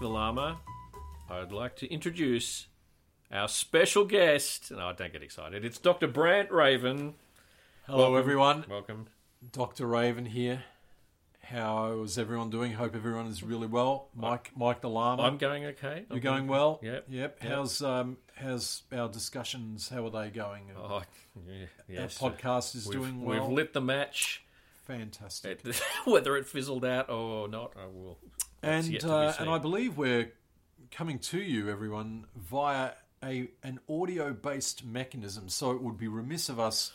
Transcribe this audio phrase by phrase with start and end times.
[0.00, 0.58] the Llama.
[1.28, 2.68] I'd like to introduce
[3.30, 4.70] our special guest.
[4.70, 5.62] No, don't get excited.
[5.62, 6.06] It's Dr.
[6.08, 7.14] Brant Raven.
[7.86, 8.64] Hello, everyone.
[8.68, 9.08] Welcome.
[9.52, 9.86] Dr.
[9.86, 10.64] Raven here.
[11.42, 12.72] How is everyone doing?
[12.72, 14.08] Hope everyone is really well.
[14.14, 15.22] Mike, Mike the Llama.
[15.22, 16.06] I'm going okay.
[16.10, 16.80] You're going well.
[16.82, 17.06] Yep.
[17.08, 17.38] Yep.
[17.42, 17.52] Yep.
[17.52, 19.90] How's um how's our discussions?
[19.90, 20.70] How are they going?
[20.78, 21.02] Oh,
[21.46, 22.22] yeah, yes.
[22.22, 23.40] Our podcast is we've, doing well.
[23.40, 24.44] We've lit the match.
[24.86, 25.60] Fantastic.
[25.64, 28.18] It- whether it fizzled out or not, I will.
[28.60, 30.32] That's and yet to be uh, and I believe we're
[30.90, 32.92] coming to you, everyone, via
[33.22, 35.48] a an audio based mechanism.
[35.48, 36.92] So it would be remiss of us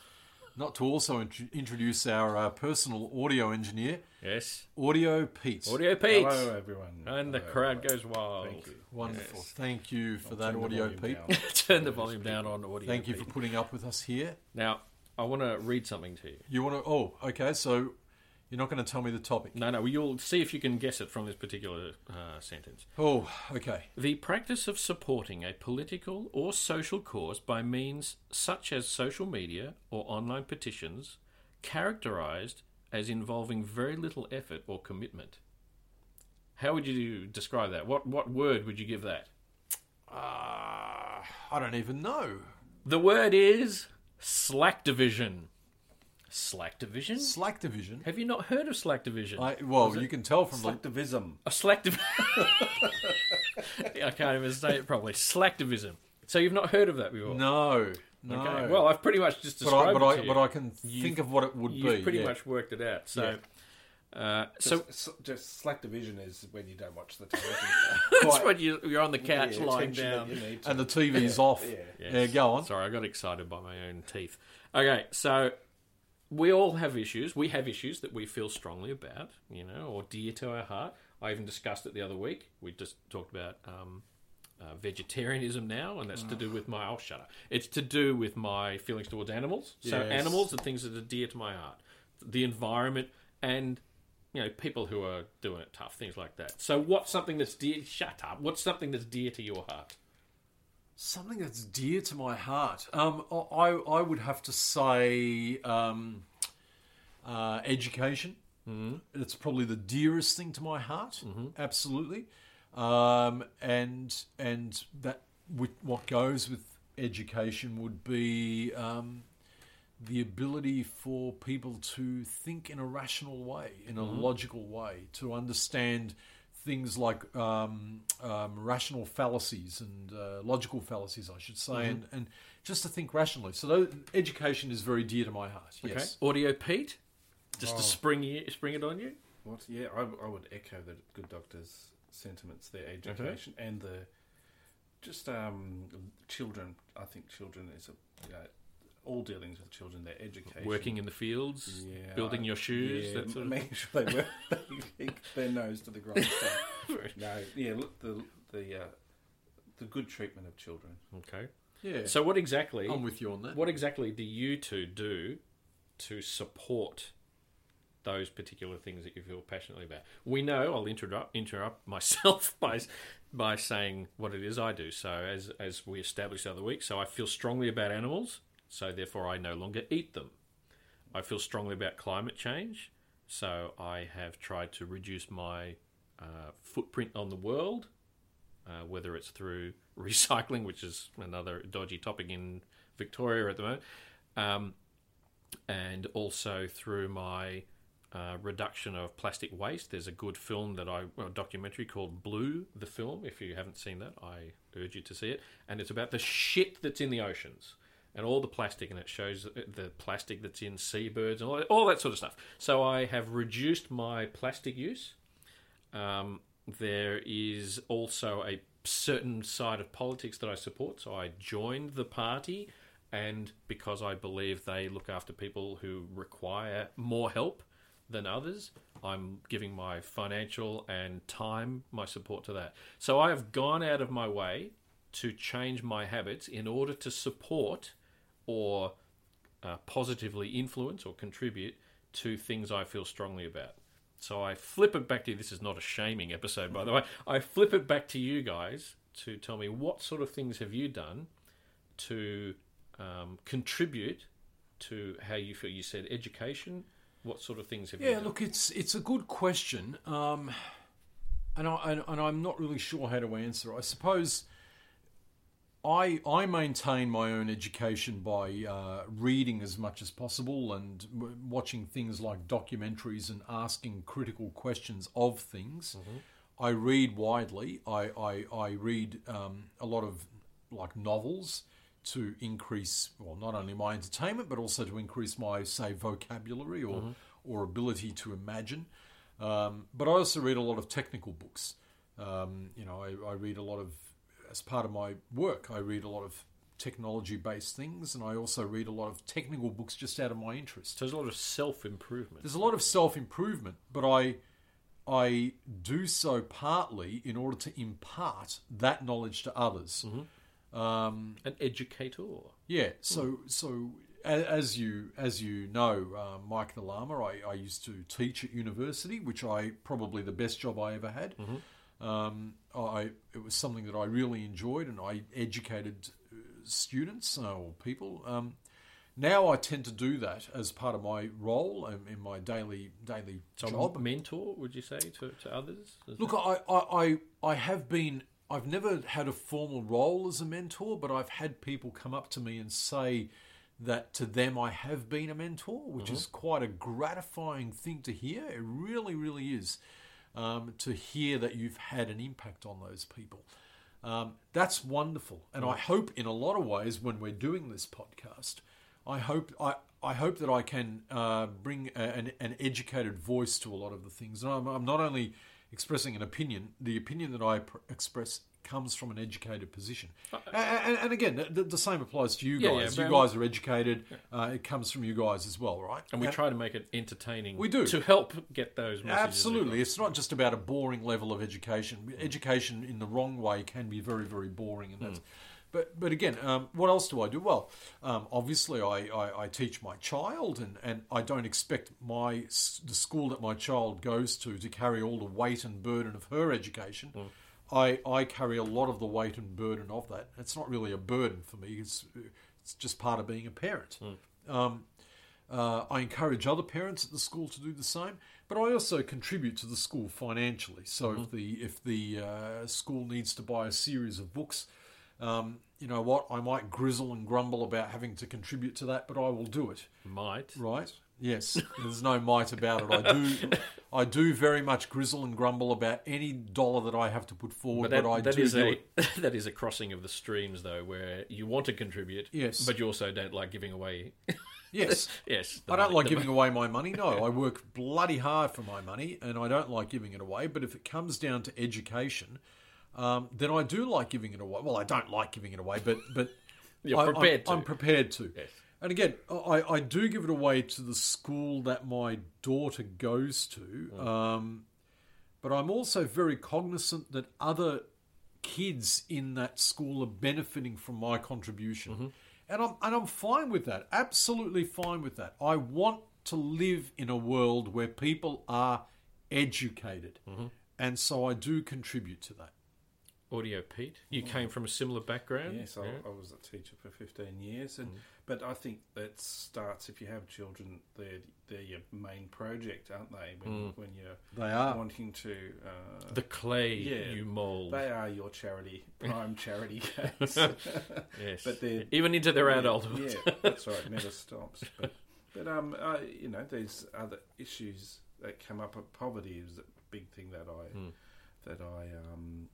[0.58, 5.68] not to also int- introduce our uh, personal audio engineer, yes, Audio Pete.
[5.70, 7.04] Audio Pete, Hello, everyone.
[7.08, 7.98] and the Hello, crowd everyone.
[7.98, 8.48] goes wild.
[8.48, 8.76] Thank you.
[8.94, 9.40] Wonderful.
[9.40, 9.52] Yes.
[9.52, 11.18] Thank you for I'll that audio, Pete.
[11.56, 12.88] Turn the volume down on audio.
[12.88, 14.36] Thank you for putting up with us here.
[14.54, 14.80] Now,
[15.18, 16.38] I want to read something to you.
[16.50, 16.90] You want to?
[16.90, 17.52] Oh, okay.
[17.52, 17.92] So
[18.56, 19.54] you're not going to tell me the topic.
[19.54, 22.86] No, no, you'll see if you can guess it from this particular uh, sentence.
[22.98, 23.88] Oh, okay.
[23.98, 29.74] The practice of supporting a political or social cause by means such as social media
[29.92, 31.18] or online petitions,
[31.64, 32.62] characterized
[32.94, 35.40] as involving very little effort or commitment.
[36.56, 37.86] How would you describe that?
[37.86, 39.28] What what word would you give that?
[40.10, 42.38] Uh, I don't even know.
[42.86, 45.50] The word is Slack division.
[46.36, 47.18] Slack division?
[47.18, 48.02] Slack division.
[48.04, 49.40] Have you not heard of Slack division?
[49.42, 50.74] I, well, you can tell from the.
[50.90, 51.36] Selectivism.
[51.46, 51.98] A slacktiv-
[54.06, 55.14] I can't even say it properly.
[55.14, 55.94] Slacktivism.
[56.28, 57.36] So you've not heard of that before?
[57.36, 58.36] No, no.
[58.36, 58.68] Okay.
[58.70, 60.34] Well, I've pretty much just but I, described but it I, you.
[60.34, 61.78] but I can You've- think of what it would be.
[61.78, 62.04] You've be.
[62.04, 62.26] pretty yeah.
[62.26, 63.08] much worked it out.
[63.08, 63.38] So,
[64.12, 67.70] uh, So, so just slack division is when you don't watch the television.
[68.24, 70.28] that's when you, you're on the couch yeah, lying down.
[70.28, 71.64] to- And the TV's off.
[71.66, 71.78] yeah.
[71.98, 72.14] Yes.
[72.14, 72.66] Yeah, go on.
[72.66, 74.38] Sorry, I got excited by my own teeth.
[74.74, 75.52] Okay, so
[76.36, 77.36] we all have issues.
[77.36, 80.94] We have issues that we feel strongly about, you know, or dear to our heart.
[81.22, 82.50] I even discussed it the other week.
[82.62, 84.04] We just talked about um,
[84.62, 86.88] uh, vegetarianism now, and that's to do with my.
[86.88, 87.30] Oh, shut up!
[87.50, 89.76] It's to do with my feelings towards animals.
[89.80, 90.12] So Yes.
[90.12, 91.80] animals are things that are dear to my heart.
[92.26, 93.10] The environment
[93.42, 93.80] and
[94.34, 96.62] you know people who are doing it tough, things like that.
[96.62, 97.84] So, what's something that's dear?
[97.84, 98.42] Shut up!
[98.42, 99.96] What's something that's dear to your heart?
[100.98, 102.88] Something that's dear to my heart.
[102.94, 106.24] Um, I I would have to say um,
[107.26, 108.38] uh, education.
[108.68, 109.22] Mm-hmm.
[109.22, 111.22] It's probably the dearest thing to my heart.
[111.60, 112.26] Absolutely,
[112.76, 115.22] um, and and that
[115.54, 116.64] with what goes with
[116.98, 119.24] education would be um,
[120.04, 125.34] the ability for people to think in a rational way, in a logical way, to
[125.34, 126.14] understand
[126.66, 132.28] things like um, um, rational fallacies and uh, logical fallacies, I should say, and, and
[132.64, 133.54] just to think rationally.
[133.54, 135.76] So, tho- education is very dear to my heart.
[135.84, 136.18] Yes.
[136.22, 136.28] Okay.
[136.30, 136.98] Audio Pete,
[137.60, 137.86] just to Oh.
[137.86, 139.12] spring you, spring it on you.
[139.44, 139.62] What?
[139.70, 142.88] Yeah, I, I would echo the good doctor's sentiments there.
[142.88, 144.00] Education and the
[145.04, 145.84] just um,
[146.28, 146.76] children.
[146.98, 147.92] I think children is a
[148.30, 148.38] yeah,
[149.06, 150.04] all dealings with children.
[150.04, 153.08] Their education, Working in the fields, Yeah, building your shoes.
[153.08, 154.26] yeah, that sort of making sure they work,
[154.98, 156.50] they keep their nose to the grindstone.
[157.18, 158.88] no, yeah, look the the uh,
[159.78, 160.94] the good treatment of children.
[161.18, 161.48] Okay.
[161.82, 162.08] Yeah.
[162.08, 162.88] So, what exactly?
[162.88, 163.56] I'm with you on that.
[163.56, 165.38] What exactly do you two do
[166.00, 167.12] to support
[168.04, 170.02] those particular things that you feel passionately about?
[170.26, 170.74] We know.
[170.74, 172.80] I'll interrupt interrupt myself by
[173.34, 174.90] by saying what it is I do.
[174.92, 178.40] So, as as we established the other week, so I feel strongly about animals.
[178.70, 180.32] So, therefore, I no longer eat them.
[181.14, 182.92] I feel strongly about climate change.
[183.28, 185.76] So, I have tried to reduce my
[186.20, 187.88] uh, footprint on the world
[188.68, 192.62] uh, whether it's through recycling, which is another dodgy topic in
[192.98, 193.82] Victoria at the moment,
[194.38, 194.74] um,
[195.68, 197.64] and also through my
[198.14, 199.92] uh, reduction of plastic waste.
[199.92, 203.26] There's a good film that I, well, a documentary called Blue, the film.
[203.26, 205.42] If you haven't seen that, I urge you to see it.
[205.68, 207.76] And it's about the shit that's in the oceans
[208.16, 211.68] and all the plastic, and it shows the plastic that's in seabirds and all that,
[211.68, 212.36] all that sort of stuff.
[212.58, 215.14] So I have reduced my plastic use.
[215.94, 221.02] Um, there is also a certain side of politics that I support.
[221.02, 222.70] So I joined the party,
[223.12, 227.64] and because I believe they look after people who require more help
[228.10, 228.72] than others,
[229.04, 232.76] I'm giving my financial and time, my support to that.
[232.98, 234.72] So I have gone out of my way
[235.14, 237.94] to change my habits in order to support
[238.46, 238.94] or
[239.64, 241.76] uh, positively influence or contribute
[242.14, 243.76] to things I feel strongly about.
[244.20, 245.38] So I flip it back to you.
[245.38, 247.04] This is not a shaming episode, by the way.
[247.28, 250.74] I flip it back to you guys to tell me what sort of things have
[250.74, 251.28] you done
[251.98, 252.56] to
[253.00, 254.26] um, contribute
[254.80, 255.70] to how you feel.
[255.70, 256.84] You said education,
[257.24, 260.52] What sort of things have you Yeah, look, it's it's a good question, um,
[261.56, 263.76] and I and, and I'm not really sure how to answer.
[263.76, 264.44] I suppose
[265.86, 271.38] I I maintain my own education by uh, reading as much as possible and w-
[271.48, 275.96] watching things like documentaries and asking critical questions of things.
[276.60, 277.82] I read widely.
[277.86, 280.26] I I, I read um, a lot of
[280.72, 281.64] like novels
[282.06, 287.02] to increase well not only my entertainment but also to increase my say vocabulary or
[287.44, 288.86] or ability to imagine.
[289.40, 291.76] Um, but I also read a lot of technical books.
[292.18, 293.92] Um, you know, I, I read a lot of
[294.56, 295.68] as part of my work.
[295.70, 296.46] I read a lot of
[296.78, 300.38] technology based things, and I also read a lot of technical books just out of
[300.38, 300.98] my interest.
[300.98, 302.44] So there's a lot of self improvement.
[302.44, 304.36] There's a lot of self improvement, but I
[305.08, 305.54] I
[305.84, 310.06] do so partly in order to impart that knowledge to others.
[310.74, 312.24] Um, An educator.
[312.68, 312.90] yeah.
[313.02, 313.92] So so
[314.26, 318.54] as you as you know, uh, Mike the Llama, I, I used to teach at
[318.54, 321.36] university, which I probably the best job I ever had.
[322.02, 327.54] Um, I it was something that I really enjoyed, and I educated uh, students uh,
[327.54, 328.22] or people.
[328.26, 328.56] Um,
[329.18, 332.92] now I tend to do that as part of my role um, in my daily
[333.04, 333.98] daily So job.
[334.00, 335.98] mentor, would you say, to, to others?
[336.08, 340.42] Is Look, I, I, I, I have been, I've never had a formal role as
[340.42, 343.30] a mentor, but I've had people come up to me and say
[343.80, 348.12] that to them I have been a mentor, which is quite a gratifying thing to
[348.12, 348.46] hear.
[348.48, 349.78] It really, really is
[350.36, 353.44] um, to hear that you've had an impact on those people.
[354.04, 357.86] Um, that's wonderful, and I hope in a lot of ways when we're doing this
[357.88, 358.56] podcast,
[359.08, 359.76] I hope I.
[360.04, 363.92] I hope that I can uh, bring a, an, an educated voice to a lot
[363.92, 364.44] of the things.
[364.44, 365.34] And I'm, I'm not only
[365.72, 370.10] expressing an opinion, the opinion that I pr- express comes from an educated position.
[370.34, 372.98] A- and, and again, the, the same applies to you Yeah, yeah, guys.
[372.98, 374.04] you guys are educated.
[374.34, 376.04] Uh, it comes from you guys as well, right?
[376.12, 377.56] and we try to make it entertaining.
[377.56, 377.86] We do.
[377.88, 379.24] to help get those messages.
[379.28, 379.80] Absolutely.
[379.80, 382.14] It's not just about a boring level of education.
[382.20, 384.92] Education in the wrong way can be very, very boring.
[384.94, 385.22] And that's,
[385.72, 387.40] but, but again, um, what else do I do?
[387.42, 387.70] Well,
[388.02, 392.46] um, obviously, I, I, I teach my child, and, and I don't expect my
[392.86, 396.26] the school that my child goes to to carry all the weight and burden of
[396.32, 397.12] her education.
[397.72, 400.30] I, I carry a lot of the weight and burden of that.
[400.38, 401.78] It's not really a burden for me.
[401.80, 402.06] It's,
[402.62, 404.00] it's just part of being a parent.
[404.48, 404.84] Um,
[405.50, 408.18] uh, I encourage other parents at the school to do the same,
[408.48, 410.84] but I also contribute to the school financially.
[410.86, 414.68] So if the if the uh, school needs to buy a series of books,
[415.20, 419.08] um, you know what, I might grizzle and grumble about having to contribute to that,
[419.08, 419.86] but I will do it.
[420.04, 420.52] Might.
[420.58, 420.92] Right?
[421.18, 422.92] Yes, there's no might about it.
[422.92, 423.50] I do,
[423.96, 427.54] I do very much grizzle and grumble about any dollar that I have to put
[427.54, 429.10] forward, But but, I that do is do a it.
[429.20, 432.66] that is a crossing of the streams, though, where you want to contribute, Yes.
[432.66, 434.12] but you also don't like giving away.
[434.72, 436.92] Yes, yes, I don't money- like giving away my money.
[436.92, 440.48] No, I work bloody hard for my money, and I don't like giving it away.
[440.48, 442.40] But if it comes down to education,
[442.98, 444.60] um, then I do like giving it away.
[444.62, 446.30] Well, I don't like giving it away, but but
[446.84, 447.52] You're I, I'm- prepared to.
[447.54, 448.34] I'm prepared to.
[448.36, 448.50] Yes.
[448.86, 453.48] And again, I, I do give it away to the school that my daughter goes
[453.48, 454.00] to, Mm.
[454.06, 454.66] um,
[455.42, 457.80] but I'm also very cognizant that other
[458.44, 462.08] kids in that school are benefiting from my contribution, Mm-hmm.
[462.48, 463.88] and I'm and I'm fine with that.
[463.92, 465.34] Absolutely fine with that.
[465.42, 468.86] I want to live in a world where people are
[469.32, 470.48] educated, Mm-hmm.
[470.78, 472.52] and so I do contribute to that.
[473.32, 475.56] Audio Pete, you came from a similar background.
[475.60, 477.90] Yes, I, I was a teacher for 15 years, and
[478.28, 483.12] but I think that starts if you have children, they're they're your main project, aren't
[483.12, 483.34] they?
[483.42, 484.78] When when you're They are.
[484.78, 487.14] wanting to, uh, The clay Yeah.
[487.16, 487.74] you mould.
[487.74, 490.38] they are your charity, prime charity case.
[491.20, 493.12] yes, but they're even into their yeah, adulthood.
[493.26, 493.90] Yeah, that's right.
[493.90, 494.64] Never stops.
[494.80, 494.94] But
[495.34, 498.78] but um, uh, you know, there's other issues that come up.
[498.78, 500.90] At poverty is a big thing that I Hmm.
[501.46, 502.50] that I um.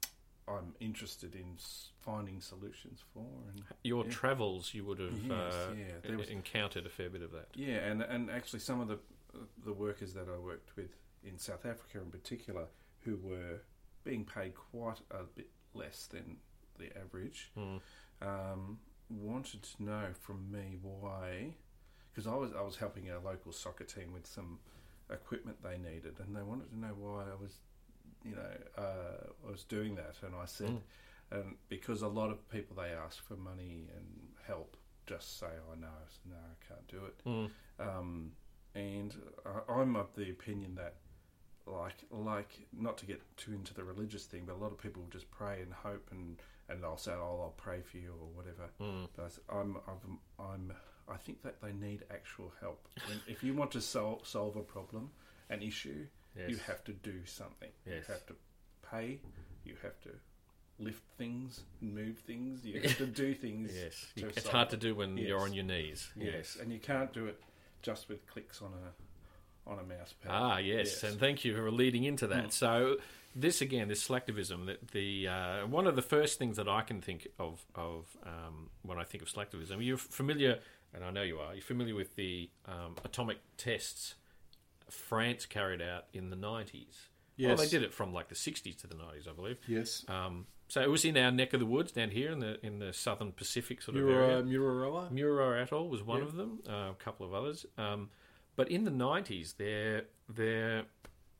[0.47, 1.57] I'm interested in
[2.01, 4.11] finding solutions for, and Your Yeah.
[4.11, 7.49] travels, you would have Yes, uh, yeah, was- encountered a fair bit of that.
[7.55, 8.99] Yeah, and and actually some of the
[9.63, 10.93] the workers that I worked with
[11.23, 12.67] in South Africa in particular,
[13.01, 13.61] who were
[14.03, 16.37] being paid quite a bit less than
[16.77, 17.81] the average, Mm.
[18.21, 18.79] um,
[19.09, 21.55] wanted to know from me why,
[22.11, 24.59] because I was I was helping a local soccer team with some
[25.09, 27.59] equipment they needed, and they wanted to know why I was,
[28.23, 30.81] you know, uh, I was doing that, and I said, Mm.
[31.31, 34.05] and because a lot of people they ask for money and
[34.45, 35.87] help just say, "Oh no,
[36.29, 37.49] no, I can't do it." Mm.
[37.79, 38.31] Um,
[38.75, 40.95] and I, I'm of the opinion that,
[41.65, 45.05] like, like not to get too into the religious thing, but a lot of people
[45.09, 46.37] just pray and hope, and
[46.69, 48.69] and they'll say, "Oh, I'll pray for you" or whatever.
[48.79, 49.07] Mm.
[49.15, 50.73] But I I'm, I'm, I'm,
[51.09, 52.87] I think that they need actual help.
[53.07, 55.11] When, if you want to sol- solve a problem,
[55.49, 57.69] an issue, you have to do something.
[57.85, 58.05] Yes.
[58.07, 58.35] You have to
[58.89, 59.19] pay.
[59.63, 60.09] You have to
[60.79, 62.65] lift things, move things.
[62.65, 63.71] You have to do things.
[63.75, 66.09] Yes, it's solve hard to do when you're on your knees.
[66.15, 66.57] Yes.
[66.59, 67.39] and you can't do it
[67.81, 70.31] just with clicks on a on a mouse pad.
[70.31, 72.51] Ah, yes, and thank you for leading into that.
[72.51, 72.97] So,
[73.35, 74.65] this again, this selectivism.
[74.65, 78.69] that the uh, one of the first things that I can think of of um,
[78.81, 79.85] when I think of selectivism.
[79.85, 80.59] you're familiar,
[80.93, 81.53] and I know you are.
[81.53, 84.15] You're familiar with the um, atomic tests
[84.91, 87.07] France carried out in the nineties.
[87.39, 89.57] Well, they did it from like the sixties to the nineties, I believe.
[89.67, 90.05] Yes.
[90.07, 92.79] Um, so it was in our neck of the woods down here in the in
[92.79, 94.39] the southern Pacific sort of area.
[94.39, 95.63] a Mururoa?
[95.63, 96.25] Atoll was one Yeah.
[96.25, 97.65] of them, uh, a couple of others.
[97.77, 98.09] Um,
[98.55, 100.83] but in the nineties, there, there,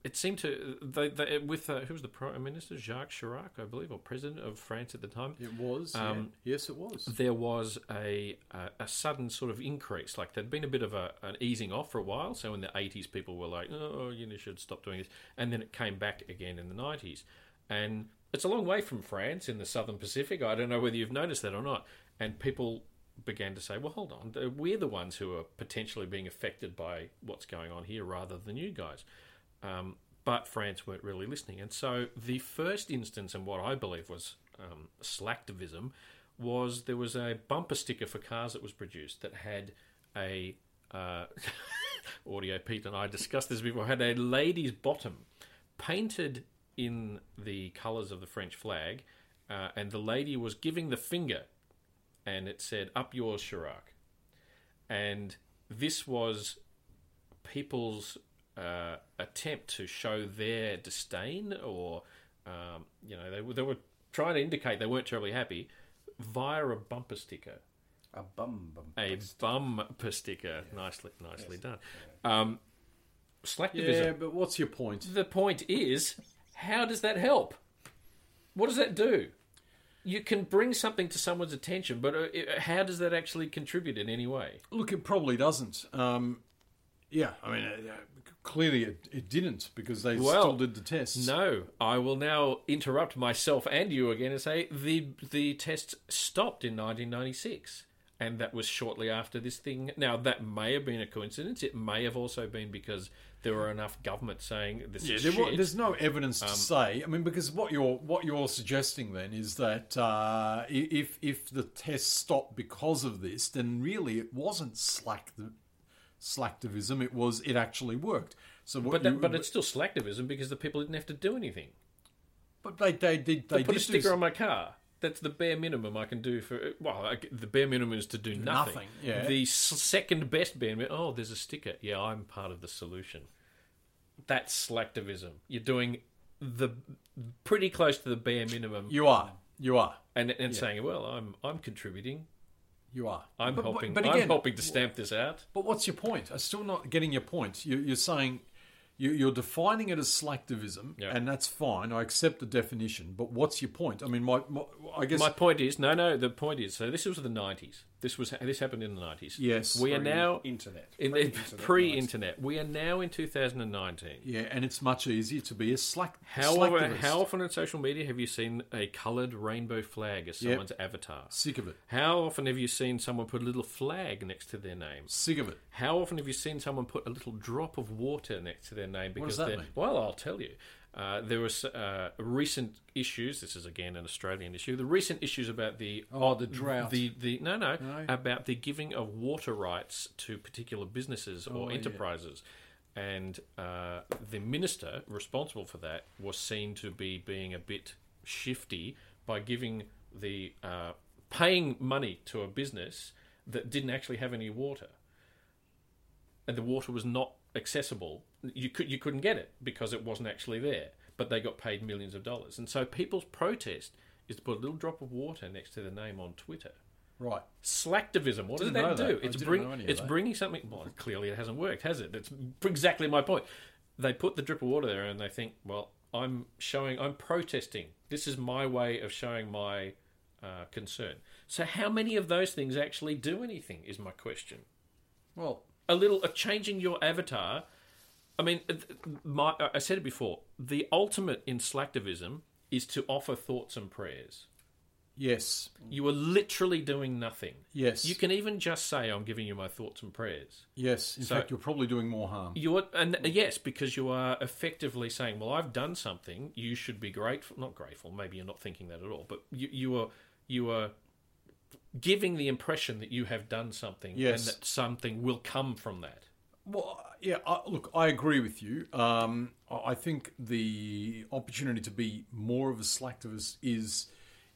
[0.03, 3.65] it seemed to they, they with uh, who was the prime minister Jacques Chirac, I
[3.65, 5.36] believe, or president of France at the time.
[5.39, 5.93] It was.
[5.93, 6.53] Um, yeah.
[6.53, 7.05] Yes, it was.
[7.05, 10.17] There was a, a a sudden sort of increase.
[10.17, 12.34] Like there'd been a bit of a, an easing off for a while.
[12.34, 15.62] So in the eighties, people were like, "Oh, you should stop doing this," and then
[15.62, 17.24] it came back again in the nineties.
[17.70, 20.41] And it's a long way from France in the southern Pacific.
[20.41, 21.86] I don't know whether you've noticed that or not.
[22.20, 22.84] And people
[23.24, 27.10] began to say, "Well, hold on, we're the ones who are potentially being affected by
[27.24, 29.05] what's going on here, rather than you guys."
[29.63, 31.59] Um, but France weren't really listening.
[31.59, 35.91] And so the first instance, and what I believe was um, slacktivism,
[36.37, 39.73] was there was a bumper sticker for cars that was produced that had
[40.15, 40.55] a
[40.91, 41.25] uh,
[42.31, 42.57] audio.
[42.59, 43.85] Pete and I discussed this before.
[43.85, 45.25] Had a lady's bottom
[45.77, 46.43] painted
[46.77, 49.03] in the colours of the French flag,
[49.49, 51.43] uh, and the lady was giving the finger,
[52.25, 53.93] and it said "Up yours, Chirac,"
[54.89, 55.35] and
[55.69, 56.57] this was
[57.43, 58.17] people's
[58.61, 62.03] uh, attempt to show their disdain, or
[62.45, 63.77] um, you know, they were they were
[64.13, 65.67] trying to indicate they weren't terribly happy
[66.19, 67.59] via a bumper sticker,
[68.13, 68.85] A bum bum.
[68.97, 70.63] a bumper sticker.
[70.75, 71.77] Nicely, nicely done.
[72.23, 72.59] Um,
[73.43, 74.03] slacktivism.
[74.05, 75.13] yeah, but what's your point?
[75.13, 76.15] The point is,
[76.55, 77.55] how does that help?
[78.53, 79.29] What does that do?
[80.03, 82.27] You can bring something to someone's attention, but uh,
[82.59, 84.57] how does that actually contribute in any way?
[84.71, 85.85] Look, it probably doesn't.
[85.93, 86.39] Um,
[87.11, 87.91] yeah, I mean, uh,
[88.43, 91.27] clearly it, it didn't because they Well, still did the tests.
[91.27, 96.63] No, I will now interrupt myself and you again and say the the test stopped
[96.63, 97.86] in 1996,
[98.19, 99.91] and that was shortly after this thing.
[99.98, 101.63] Now that may have been a coincidence.
[101.63, 103.10] It may have also been because
[103.43, 105.57] there were enough government saying this Yeah, is there, shit.
[105.57, 107.01] there's no evidence to say.
[107.03, 111.63] I mean, because what you're what you're suggesting then is that uh, if if the
[111.63, 115.33] test stopped because of this, then really it wasn't slack
[116.21, 117.03] slacktivism.
[117.03, 118.35] It was it actually worked.
[118.63, 121.35] So what but you, but it's still slacktivism because the people didn't have to do
[121.35, 121.69] anything.
[122.63, 124.75] but they they did they, They put did a sticker do, on my car.
[125.01, 126.59] That's the bare minimum I can do for.
[126.79, 128.75] Well, I, the bare minimum is to do nothing.
[128.75, 129.25] Nothing, yeah.
[129.25, 130.95] The second best bare minimum.
[130.95, 131.73] Oh, there's a sticker.
[131.81, 133.23] Yeah, I'm part of the solution.
[134.27, 135.31] That's slacktivism.
[135.47, 135.97] You're doing
[136.39, 136.69] the
[137.43, 141.35] pretty close to the bare minimum, You are you are and and saying, well, I'm
[141.43, 142.27] I'm contributing.
[142.93, 143.24] You are.
[143.39, 143.93] I'm But- but- helping.
[143.93, 145.45] But, I'm again, helping to stamp this out.
[145.53, 146.31] But what's your point?
[146.31, 147.65] I'm still not getting your point.
[147.65, 148.41] You, you're saying
[148.98, 151.15] you, you're defining it as selectivism, Yeah.
[151.15, 151.91] and that's fine.
[151.91, 153.13] I accept the definition.
[153.17, 154.03] But what's your point?
[154.03, 154.62] I mean, my, my
[154.95, 156.17] I guess My point is, no, no.
[156.17, 157.83] The point is, so this was the '90s.
[158.01, 159.36] This was this happened in the '90s.
[159.38, 159.79] Yes.
[159.79, 160.93] we are now internet.
[161.00, 162.41] in the Pre-internet, pre-internet.
[162.41, 164.10] We are now in 2019.
[164.25, 166.17] yeah, and it's much easier to be a slack.
[166.25, 166.96] However, slacktivist.
[166.98, 170.51] how often on social media have you seen a coloured rainbow flag as Yep.
[170.51, 171.25] someone's avatar?
[171.29, 171.75] sick of it?
[171.88, 175.03] How often have you seen someone put a little flag next to their name?
[175.08, 175.60] Sick of it.
[175.72, 178.88] How often have you seen someone put a little drop of water next to their
[178.88, 179.67] name because does that they're mean?
[179.75, 179.98] well?
[179.98, 180.55] I'll tell you.
[180.93, 183.39] Uh, there was uh, recent issues.
[183.39, 184.75] This is again an Australian issue.
[184.75, 186.91] The recent issues about the Oh, the drought.
[186.91, 188.05] The the no no, No?
[188.10, 191.75] about the giving of water rights to particular businesses or Oh, yeah.
[191.75, 192.43] enterprises,
[192.95, 197.95] and uh, the minister responsible for that was seen to be being a bit
[198.25, 199.83] shifty by giving
[200.13, 200.91] the uh,
[201.29, 203.13] paying money to a business
[203.48, 204.88] that didn't actually have any water
[206.51, 208.24] and the water was not accessible.
[208.53, 210.89] You could you couldn't get it because it wasn't actually there.
[211.17, 213.91] But they got paid millions of dollars, and so people's protest
[214.27, 216.72] is to put a little drop of water next to the name on Twitter.
[217.20, 217.41] Right.
[217.63, 218.48] Slacktivism.
[218.48, 219.20] What Didn't does that that.
[219.20, 219.20] do?
[219.22, 220.08] I It's bring know any of it's that.
[220.08, 220.67] bringing something.
[220.70, 222.12] Well, clearly it hasn't worked, has it?
[222.12, 222.29] That's
[222.65, 223.43] exactly my point.
[224.00, 227.88] They put the drip of water there, and they think, well, I'm showing, I'm protesting.
[228.10, 229.93] This is my way of showing my
[230.41, 231.15] uh, concern.
[231.48, 233.84] So, how many of those things actually do anything?
[233.86, 234.60] Is my question
[235.36, 237.63] Well, a little uh, changing your avatar.
[238.39, 238.62] I mean,
[239.24, 240.39] my, I said it before.
[240.57, 244.48] The ultimate in slacktivism is to offer thoughts and prayers.
[245.17, 245.69] Yes.
[245.89, 247.53] You are literally doing nothing.
[247.74, 248.05] Yes.
[248.05, 251.17] You can even just say, "I'm giving you my thoughts and prayers." Yes.
[251.17, 252.53] In So- fact, you're probably doing more harm.
[252.55, 256.53] You're, and yes, because you are effectively saying, "Well, I've done something.
[256.55, 258.10] You should be grateful." Not grateful.
[258.12, 259.25] Maybe you're not thinking that at all.
[259.27, 260.10] But you, you are
[260.48, 260.91] you are
[262.00, 264.39] giving the impression that you have done something, Yes.
[264.48, 266.24] and that something will come from that.
[266.65, 267.38] Well, yeah.
[267.45, 268.88] I, look, I agree with you.
[268.93, 274.07] Um, I I think the opportunity to be more of a slacktivist is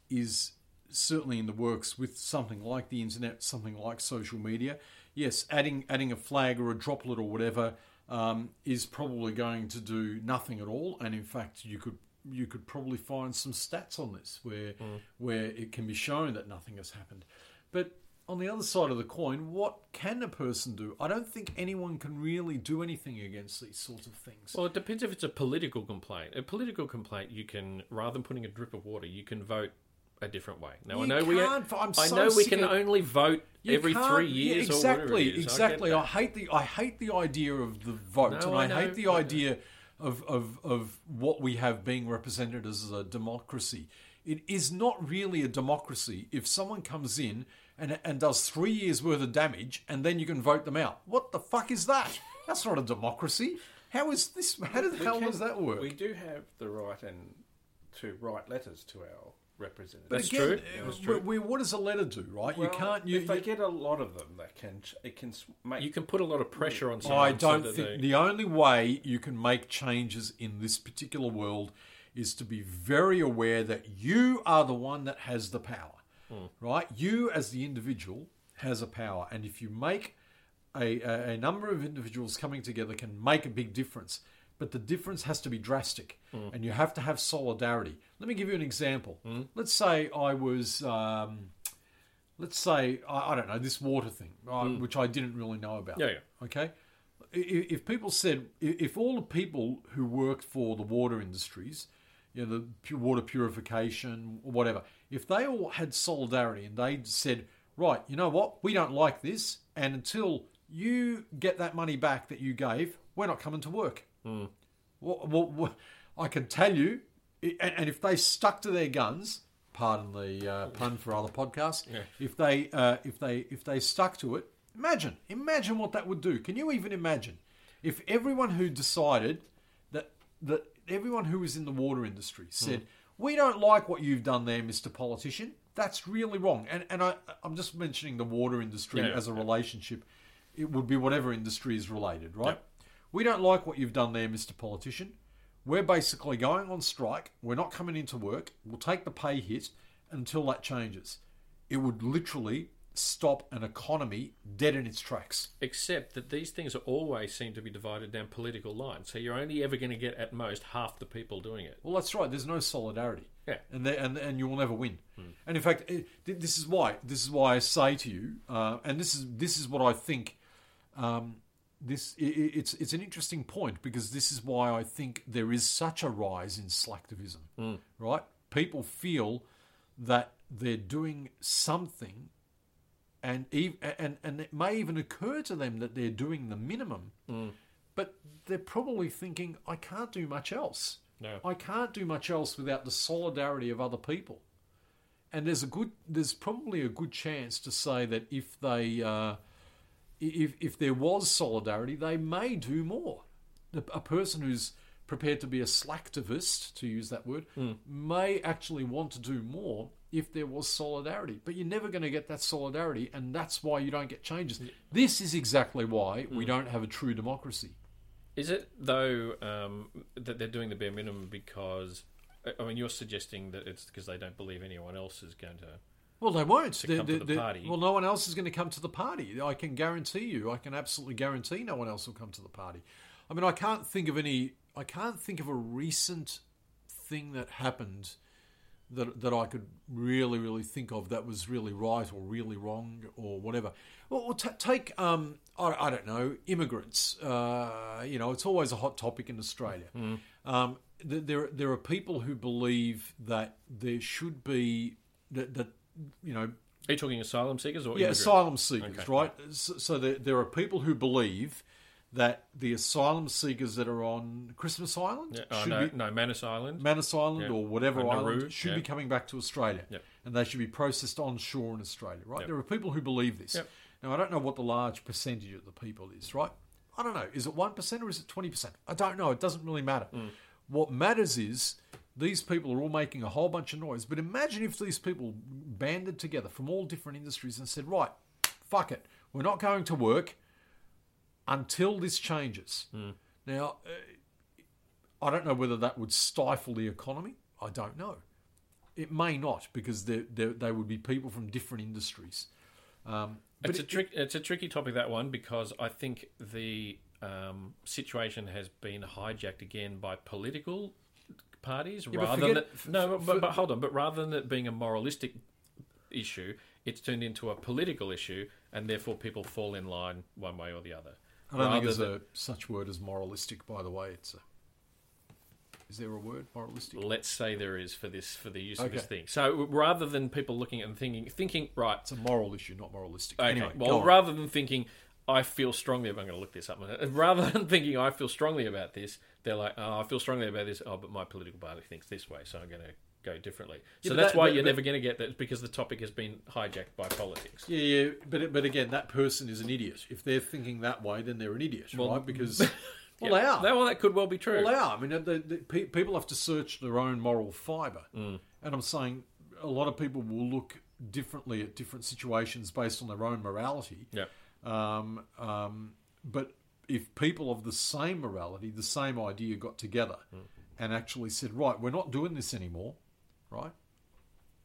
[0.09, 0.51] is
[0.89, 4.77] certainly in the works with something like the internet, something like social media.
[5.13, 7.73] Yes, adding adding a flag or a droplet or whatever
[8.07, 10.97] um, is probably going to do nothing at all.
[11.01, 11.97] And in fact, you could
[12.29, 14.97] you could probably find some stats on this where hmm.
[15.17, 17.25] where it can be shown that nothing has happened.
[17.71, 17.91] But
[18.27, 20.95] on the other side of the coin, what can a person do?
[20.99, 24.55] I don't think anyone can really do anything against these sorts of things.
[24.55, 26.33] Well, it depends if it's a political complaint.
[26.35, 29.71] A political complaint, you can rather than putting a drip of water, you can vote
[30.21, 30.71] a different way.
[30.85, 33.93] Now I know we, can't, I'm I so know we can of- only vote every
[33.93, 34.67] three yeah, years.
[34.67, 35.37] exactly, or whatever it is.
[35.37, 35.89] I exactly.
[35.91, 35.97] that.
[35.97, 38.75] I, hate the I hate the idea of the vote, No, and I I, know,
[38.75, 39.57] hate the idea
[39.99, 43.87] of, of of what we have being represented as a democracy.
[44.25, 47.45] It is not really a democracy if someone comes in
[47.77, 51.01] and and does three years worth of damage, and then you can vote them out.
[51.05, 52.19] What the fuck is that?
[52.47, 53.57] That's not a democracy.
[53.89, 54.59] How is this?
[54.61, 55.79] How the We hell can- does that work?
[55.81, 57.33] We do have the right and
[58.01, 60.09] to write letters to our representatives.
[60.09, 60.57] But That's again, true.
[60.57, 61.19] uh, That's true.
[61.19, 62.57] we- what does a letter do, right?
[62.57, 63.07] Well, you can't.
[63.07, 65.33] You, if they you- get a lot of them, that can it can
[65.63, 67.19] make You can put a lot of pressure on someone.
[67.27, 71.29] I don't that think they- the only way you can make changes in this particular
[71.29, 71.71] world
[72.13, 75.95] is to be very aware that you are the one that has the power,
[76.61, 76.87] right?
[76.95, 78.27] You, as the individual,
[78.59, 80.15] has a power, and if you make
[80.77, 84.21] a, a, a number of individuals coming together can make a big difference.
[84.57, 86.19] But the difference has to be drastic,
[86.53, 87.97] and you have to have solidarity.
[88.19, 89.19] Let me give you an example.
[89.55, 90.81] Let's say I was.
[90.83, 91.49] Um,
[92.37, 95.77] let's say I, I don't know this water thing, uh, which I didn't really know
[95.77, 95.99] about.
[95.99, 96.19] Yeah, yeah.
[96.43, 96.71] Okay.
[97.33, 97.37] I-
[97.75, 101.87] If people said, if all the people who worked for the water industries,
[102.33, 107.47] you know, the water purification, or whatever, if they all had solidarity and they said,
[107.77, 112.27] right, you know what, we don't like this, and until you get that money back
[112.29, 114.05] that you gave, we're not coming to work.
[115.01, 115.75] Well,
[116.17, 117.01] I can tell you,
[117.43, 119.41] and, and if they stuck to their guns,
[119.73, 121.87] pardon the uh, pun for other podcasts,
[122.19, 126.21] if they uh, if they if they stuck to it, imagine imagine what that would
[126.21, 126.39] do.
[126.39, 127.37] Can you even imagine
[127.83, 129.41] if everyone who decided
[129.91, 130.11] that
[130.41, 134.45] that everyone who was in the water industry said, "We don't like what you've done
[134.45, 135.53] there, Mister Politician.
[135.75, 139.31] That's really wrong." And and I I'm just mentioning the water industry Yeah, as a
[139.31, 139.37] yeah.
[139.37, 140.05] relationship.
[140.55, 142.57] It would be whatever industry is related, right?
[143.15, 144.51] We don't like what you've done there, Mr.
[144.57, 145.13] Politician.
[145.65, 147.31] We're basically going on strike.
[147.41, 148.51] We're not coming into work.
[148.65, 149.69] We'll take the pay hit
[150.11, 151.19] until that changes.
[151.69, 155.51] It would literally stop an economy dead in its tracks.
[155.61, 159.11] Except that these things are always seem to be divided down political lines.
[159.11, 161.79] So you're only ever going to get at most half the people doing it.
[161.83, 162.29] Well, that's right.
[162.29, 163.29] There's no solidarity.
[163.47, 163.59] Yeah.
[163.71, 164.97] and there, and and you will never win.
[165.47, 168.79] And in fact, it, this is why this is why I say to you, uh,
[168.83, 170.37] and this is this is what I think.
[170.97, 171.37] Um,
[171.85, 176.03] this it's it's an interesting point because this is why I think there is such
[176.03, 177.77] a rise in slacktivism.
[177.99, 178.23] Right?
[178.49, 179.43] People feel
[179.97, 182.29] that they're doing something,
[183.21, 187.11] and and and it may even occur to them that they're doing the minimum,
[187.95, 190.97] but they're probably thinking, I can't do much else.
[191.19, 191.39] No.
[191.45, 194.41] I can't do much else without the solidarity of other people.
[195.31, 199.35] And there's a good, there's probably a good chance to say that if they, uh,
[200.27, 203.23] if if there was solidarity, they may do more.
[203.93, 204.73] A person who's
[205.07, 207.45] prepared to be a slacktivist, to use that word,
[207.87, 211.39] may actually want to do more if there was solidarity.
[211.43, 214.61] But you're never going to get that solidarity, and that's why you don't get changes.
[214.91, 217.71] This is exactly why we don't have a true democracy.
[218.35, 222.03] Is it though um, that they're doing the bare minimum because?
[222.59, 225.79] I mean, you're suggesting that it's because they don't believe anyone else is going to.
[226.19, 226.73] Well, they won't.
[226.81, 227.65] They- come to the party.
[227.67, 229.41] Well, no one else is going to come to the party.
[229.41, 230.49] I can guarantee you.
[230.51, 232.81] I can absolutely guarantee no one else will come to the party.
[233.29, 234.53] I mean, I can't think of any.
[234.75, 236.39] I can't think of a recent
[236.87, 238.11] thing that happened
[238.91, 243.03] that that I could really, really think of that was really right or really wrong
[243.17, 243.71] or whatever.
[244.09, 247.19] Well, t- take um, I, I don't know immigrants.
[247.19, 249.87] Uh, you know, it's always a hot topic in Australia.
[250.45, 254.97] Um, th- there there are people who believe that there should be
[255.31, 255.67] that, that
[256.23, 256.51] you know
[256.87, 258.19] Are you talking asylum seekers or yeah, immigrants?
[258.21, 259.11] asylum seekers, Okay.
[259.11, 259.33] right?
[259.51, 261.63] So, so there, there are people who believe
[262.13, 266.11] that the asylum seekers that are on Christmas Island Yeah, oh, should no, be no,
[266.11, 266.81] Manus Island.
[266.81, 267.49] Manus Island Yeah.
[267.49, 268.75] or whatever Or island should yeah.
[268.77, 269.83] be coming back to Australia,
[270.23, 272.21] and they should be processed onshore in Australia.
[272.25, 272.47] Right?
[272.47, 273.57] There are people who believe this.
[274.01, 276.33] Now I don't know what the large percentage of the people is.
[276.35, 276.51] Right?
[276.97, 277.27] I don't know.
[277.33, 278.75] Is it one percent or is it twenty percent?
[278.87, 279.31] I don't know.
[279.31, 280.07] It doesn't really matter.
[280.13, 280.29] Mm.
[280.69, 281.75] What matters is
[282.17, 284.05] these people are all making a whole bunch of noise.
[284.05, 288.11] But imagine if these people banded together from all different industries and said, right,
[288.63, 290.35] fuck it, we're not going to work
[291.47, 292.85] until this changes.
[293.45, 297.35] Now, uh, I don't know whether that would stifle the economy.
[297.61, 298.17] I don't know.
[298.95, 302.47] It may not because there there they would be people from different industries.
[303.05, 304.09] Um, It's a it- trick.
[304.13, 309.61] It's a tricky topic that one because I think the um, situation has been hijacked
[309.61, 310.93] again by political
[311.65, 313.17] parties but rather than no.
[313.17, 313.79] But, but hold on.
[313.79, 315.33] But rather than it being a moralistic
[316.11, 316.53] issue,
[316.85, 320.81] it's turned into a political issue, and therefore people fall in line one way or
[320.81, 321.15] the other.
[321.51, 323.65] I don't think there's than- a such word as moralistic.
[323.67, 324.37] By the way, it's a.
[325.89, 327.03] Is there a word moralistic?
[327.03, 329.25] Let's say there is for this for the use of this thing.
[329.27, 332.91] So rather than people looking at and thinking, thinking right, It's a moral issue, not
[332.91, 333.39] moralistic.
[333.39, 333.51] Okay.
[333.51, 334.05] Anyway, well, on.
[334.05, 334.87] rather than thinking
[335.27, 336.79] I feel strongly, I'm going to look this up.
[336.81, 340.47] Uh, rather than thinking I feel strongly about this, they're like, oh, I feel strongly
[340.49, 340.81] about this.
[340.85, 342.89] Oh, but my political party thinks this way, so I'm going to
[343.23, 343.79] go differently.
[344.01, 345.67] Yeah, so that's that- why but- you're but- never going to get that because the
[345.69, 347.63] topic has been hijacked by politics.
[347.69, 350.05] Yeah, yeah, but but again, that person is an idiot.
[350.09, 352.25] If they're thinking that way, then they're an idiot, Well, right?
[352.25, 352.59] Because
[353.21, 353.39] well, Yeah.
[353.39, 353.61] they are.
[353.63, 354.63] That, well, that could well be true.
[354.63, 354.97] Well, they are.
[354.97, 358.39] I mean, the, the, pe- people have to search their own moral fibre, Mm.
[358.63, 359.23] and I'm saying
[359.61, 360.81] a lot of people will look
[361.11, 364.07] differently at different situations based on their own morality.
[364.11, 364.25] yeah.
[364.63, 365.91] Um, um,
[366.23, 366.51] but
[366.87, 370.39] if people of the same morality, the same idea, got together Mm.
[370.79, 372.95] and actually said, "Right, we're not doing this anymore,"
[373.49, 373.71] right?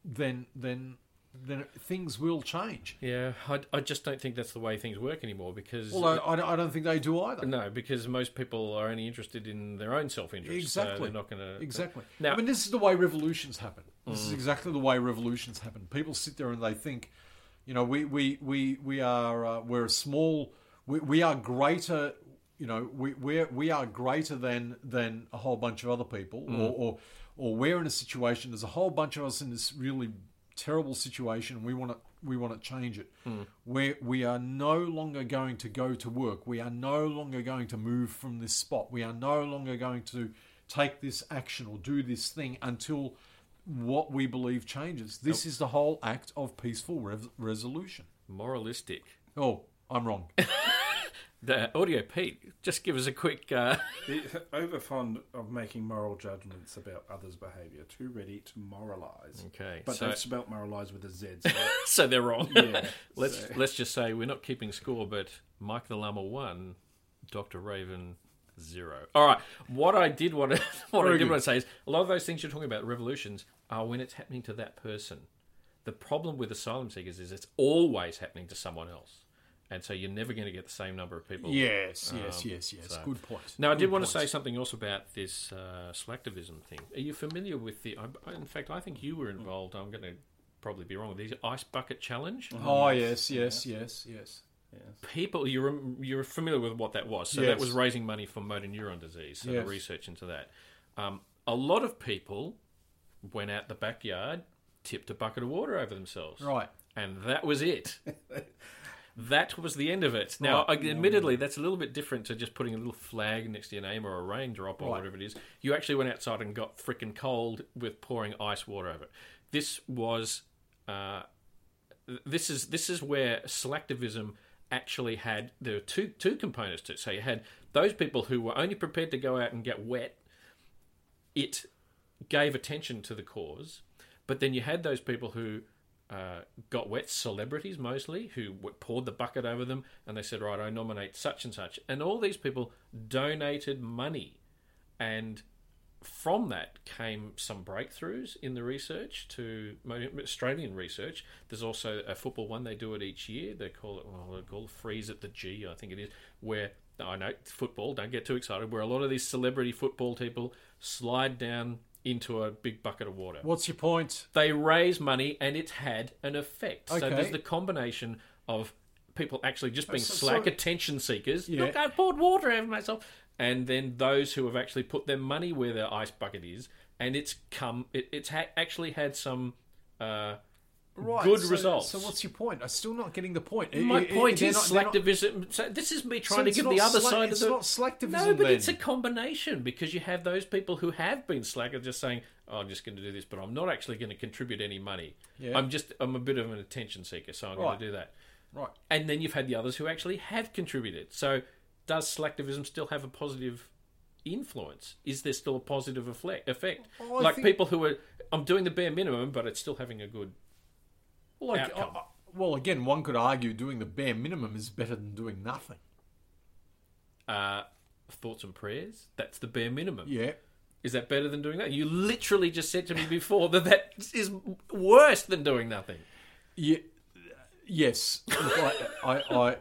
[0.03, 0.97] Then, then,
[1.33, 2.97] then things will change.
[3.01, 6.35] Yeah, I, I just don't think that's the way things work anymore because Although I,
[6.35, 7.45] don't- I don't think they do either.
[7.45, 10.69] no, because most people are only interested in their own self-interest.
[10.73, 11.05] So Exactly.
[11.07, 12.03] they're not going to Exactly.
[12.19, 13.83] Now- I mean, this is the way revolutions happen.
[14.07, 15.87] This is exactly the way revolutions happen.
[15.91, 17.11] People sit there and they think,
[17.67, 20.51] you know, we we we we are uh, we're a small,
[20.87, 22.13] we, we are greater.
[22.57, 26.43] You know, we we're, we are greater than than a whole bunch of other people,
[26.47, 26.73] or, mm.
[26.75, 26.97] or
[27.37, 28.51] or we're in a situation.
[28.51, 30.09] There's a whole bunch of us in this really
[30.55, 33.11] terrible situation, and we want to we want to change it.
[33.27, 33.47] Mm.
[33.65, 36.45] We we are no longer going to go to work.
[36.45, 38.91] We are no longer going to move from this spot.
[38.91, 40.31] We are no longer going to
[40.67, 43.15] take this action or do this thing until
[43.65, 45.19] what we believe changes.
[45.19, 48.05] This is the whole act of peaceful rev- resolution.
[48.27, 49.03] moralistic.
[49.35, 50.27] Oh, I'm wrong.
[51.43, 53.51] The audio Pete, just give us a quick.
[53.51, 53.77] Uh,
[54.07, 59.43] The- over fond of making moral judgments about others' behaviour, too ready to moralise.
[59.47, 61.27] okay, But so, they've spelt moralise with a Z.
[61.39, 61.49] So
[61.85, 62.49] so they're wrong.
[62.55, 66.75] Yeah, let's so- let's just say we're not keeping score, but Mike the Llama one,
[67.31, 68.17] Doctor Raven
[68.59, 69.05] zero.
[69.15, 69.39] All right.
[69.67, 72.07] What I did want to what I did want to say is a lot of
[72.07, 75.21] those things you're talking about revolutions are when it's happening to that person.
[75.85, 79.20] The problem with asylum seekers is it's always happening to someone else,
[79.71, 81.49] and so you're never going to get the same number of people.
[81.51, 82.87] yes, yes, Um, yes, yes.
[82.89, 83.41] so- Good point.
[83.57, 86.79] Now, I did Good want to say something else about this uh, slacktivism thing.
[86.93, 87.97] Are you familiar with the?
[87.97, 89.73] I, in fact, I think you were involved.
[89.73, 90.13] I'm going to
[90.61, 92.51] probably be wrong with these ice bucket challenge.
[92.63, 94.41] Oh yes, yes, yes, yes.
[95.13, 97.29] People, you're you're familiar with what that was.
[97.31, 97.49] So Yes.
[97.49, 99.39] that was raising money for motor neuron disease.
[99.39, 99.63] So Yes.
[99.63, 100.49] the research into that.
[100.97, 102.55] Um, a lot of people
[103.33, 104.43] went out the backyard,
[104.83, 106.69] tipped a bucket of water over themselves, Right.
[106.95, 107.99] and that was it.
[109.17, 110.37] that was the end of it.
[110.39, 110.85] Now, Right.
[110.85, 113.81] admittedly, that's a little bit different to just putting a little flag next to your
[113.83, 114.97] name or a raindrop or Right.
[114.99, 115.35] whatever it is.
[115.61, 119.11] You actually went outside and got freaking cold with pouring ice water over it.
[119.51, 120.43] This was.
[120.87, 121.23] Uh,
[122.25, 124.33] this is this is where selectivism
[124.71, 126.99] actually had there were two two components to it.
[126.99, 127.43] So you had
[127.73, 130.17] those people who were only prepared to go out and get wet.
[131.35, 131.65] It
[132.27, 133.81] gave attention to the cause,
[134.27, 135.61] but then you had those people who
[136.11, 140.59] uh, got wet, celebrities mostly, who poured the bucket over them, and they said, "Right,
[140.59, 142.73] I nominate such and such," and all these people
[143.07, 144.37] donated money,
[144.99, 145.41] and
[146.03, 149.77] from that came some breakthroughs in the research to
[150.19, 151.23] Australian research.
[151.47, 153.53] There's also a football one they do it each year.
[153.53, 156.09] They call it well, they call it freeze at the G, I think it is,
[156.39, 157.93] where I know football.
[157.93, 158.71] Don't get too excited.
[158.71, 163.15] Where a lot of these celebrity football people slide down into a big bucket of
[163.17, 163.39] water.
[163.43, 164.27] What's your point?
[164.33, 166.89] They raise money, and it's had an effect.
[166.89, 167.09] So Okay.
[167.09, 168.73] there's the combination of
[169.15, 171.47] people actually just being so- slack so- attention seekers.
[171.49, 171.65] Yeah.
[171.65, 173.05] Look, I poured water over myself.
[173.39, 177.15] And then those who have actually put their money where their ice bucket is, and
[177.15, 179.53] it's come, it, it's ha- actually had some
[179.99, 180.35] uh,
[180.95, 181.89] Right, good so- results.
[181.89, 182.61] So what's your point?
[182.61, 183.73] I'm still not getting the point.
[183.75, 185.51] My It- it- point they're is not- not- selectivism.
[185.51, 187.53] So this is me so trying to give the other side it's of the.
[187.53, 188.11] not selectivism.
[188.11, 188.53] No, but then.
[188.53, 192.57] it's a combination because you have those people who have been slack just saying, oh,
[192.57, 195.15] "I'm just going to do this, but I'm not actually going to contribute any money.
[195.39, 195.57] Yeah.
[195.57, 197.65] I'm just I'm a bit of an attention seeker, so I'm Right.
[197.67, 198.13] going to do that."
[198.53, 198.69] right.
[198.89, 201.13] And then you've had the others who actually have contributed.
[201.13, 201.41] So
[201.87, 203.69] does selectivism still have a positive
[204.25, 204.95] influence?
[205.05, 206.47] Is there still a positive effect?
[206.99, 207.97] like think- people who are,
[208.31, 210.33] I'm doing the bare minimum, but it's still having a good.
[211.41, 211.95] Like, outcome.
[211.95, 215.43] uh, uh, well, again, one could argue doing the bare minimum is better than doing
[215.43, 215.79] nothing.
[217.27, 217.63] Uh,
[218.09, 219.07] thoughts and prayers.
[219.17, 220.05] That's the bare minimum.
[220.07, 220.33] Yeah.
[220.83, 221.71] Is that better than doing that?
[221.71, 224.31] You literally just said to me before that that is
[224.71, 225.97] worse than doing nothing.
[226.55, 226.77] Yeah.
[227.67, 228.21] Yes.
[228.29, 228.73] I,
[229.03, 229.57] I, I,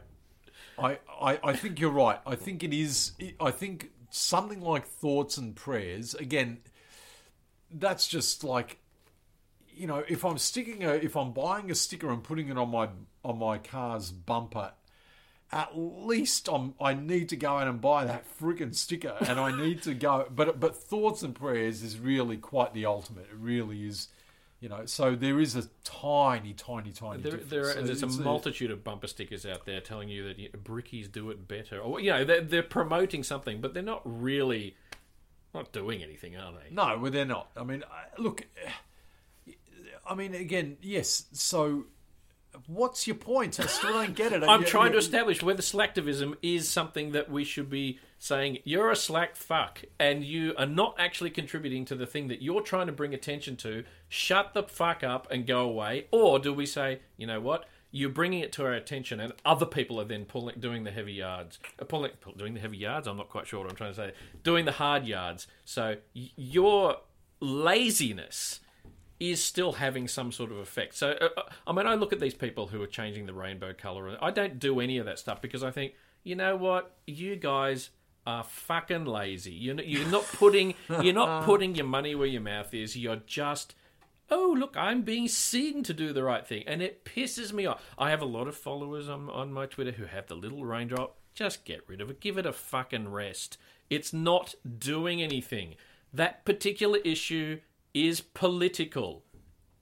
[0.79, 2.19] I, I, I think you're right.
[2.27, 3.13] I think it is.
[3.39, 6.15] I think something like thoughts and prayers.
[6.15, 6.59] Again,
[7.71, 8.80] that's just like,
[9.81, 12.71] you know, if I'm sticking a, if I'm buying a sticker and putting it on
[12.71, 12.89] my
[13.25, 14.73] on my car's bumper.
[15.53, 16.75] At least I'm.
[16.81, 20.29] I need to go out and buy that friggin' sticker, and I need to go.
[20.31, 23.25] But but thoughts and prayers is really quite the ultimate.
[23.25, 24.07] It really is,
[24.61, 24.87] you know.
[24.87, 27.23] So there is a tiny, tiny, tiny.
[27.23, 30.51] There, there are, there's a multitude of bumper stickers out there telling you that you-
[30.51, 34.77] brickies do it better, or you know they're, they're promoting something, but they're not really
[35.53, 36.73] not doing anything, are they?
[36.73, 37.51] No, well, they're not.
[37.57, 37.83] I mean,
[38.19, 38.47] look.
[40.11, 41.25] I mean, again, yes.
[41.33, 41.85] So,
[42.67, 43.61] what's your point?
[43.61, 44.43] I still don't get it.
[44.49, 48.91] I'm You- trying to establish whether selectivism is something that we should be saying you're
[48.91, 52.87] a slack fuck and you are not actually contributing to the thing that you're trying
[52.89, 53.85] to bring attention to.
[54.09, 56.07] Shut the fuck up and go away.
[56.11, 57.65] Or do we say, you know what?
[57.93, 61.15] You're bringing it to our attention, and other people are then pulling, doing the heavy
[61.15, 61.59] yards.
[61.77, 63.09] Uh, pulling, doing the heavy yards.
[63.09, 64.13] I'm not quite sure what I'm trying to say.
[64.45, 65.49] Doing the hard yards.
[65.65, 66.99] So y- your
[67.41, 68.61] laziness
[69.21, 70.95] is still having some sort of effect.
[70.95, 73.75] So, uh, uh, I mean, I look at these people who are changing the rainbow
[73.75, 76.97] color, and I don't do any of that stuff because I think, you know what,
[77.07, 77.91] you guys
[78.27, 79.53] are fucking lazy.
[79.53, 82.97] You're not, you're not putting you're not putting your money where your mouth is.
[82.97, 83.75] You're just
[84.31, 87.83] oh look i'm being seen to do the right thing and it pisses me off
[87.99, 91.17] i have a lot of followers on, on my twitter who have the little raindrop
[91.35, 95.75] just get rid of it give it a fucking rest it's not doing anything
[96.13, 97.59] that particular issue
[97.95, 99.25] is political.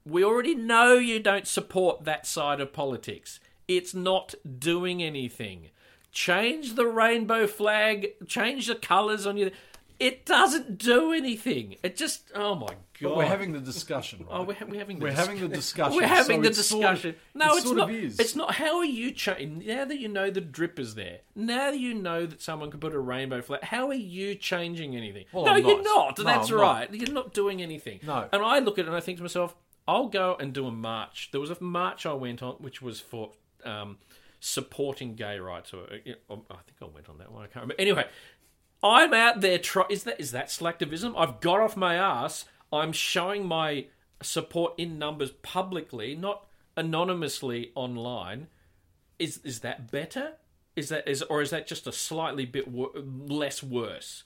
[0.05, 3.39] We already know you don't support that side of politics.
[3.67, 5.69] It's not doing anything.
[6.11, 9.51] Change the rainbow flag change the colors on your
[9.99, 14.27] it doesn't do anything it just oh my god But we're having the discussion, right?
[14.31, 15.95] Oh, we're, ha- we're having the We're dis- having the discussion.
[15.97, 17.15] We're having so the it's sort of- discussion.
[17.33, 17.89] no, it it's sort not.
[17.89, 18.19] Of is.
[18.19, 18.55] It's not.
[18.55, 19.65] How are you changing?
[19.67, 22.79] Now that you know the drip is there, now that you know that someone can
[22.79, 25.25] put a rainbow flag, how are you changing anything?
[25.31, 26.17] Well, no, I'm you're not.
[26.17, 26.17] not.
[26.19, 26.61] No, That's I'm not.
[26.63, 26.93] right.
[26.93, 27.99] You're not doing anything.
[28.03, 28.27] No.
[28.33, 29.55] And I look at it and I think to myself,
[29.87, 31.29] I'll go and do a march.
[31.31, 33.31] There was a march I went on, which was for
[33.65, 33.97] um,
[34.39, 35.73] supporting gay rights.
[35.73, 37.43] Or uh, I think I went on that one.
[37.43, 37.75] I can't remember.
[37.79, 38.05] Anyway,
[38.83, 39.57] I'm out there.
[39.57, 41.13] Try- is that is that selectivism?
[41.17, 42.45] I've got off my ass.
[42.71, 43.87] I'm showing my
[44.21, 46.45] support in numbers publicly, not
[46.77, 48.47] anonymously online.
[49.17, 50.33] Is is that better?
[50.75, 54.23] Is that is or is that just a slightly bit wor- less worse?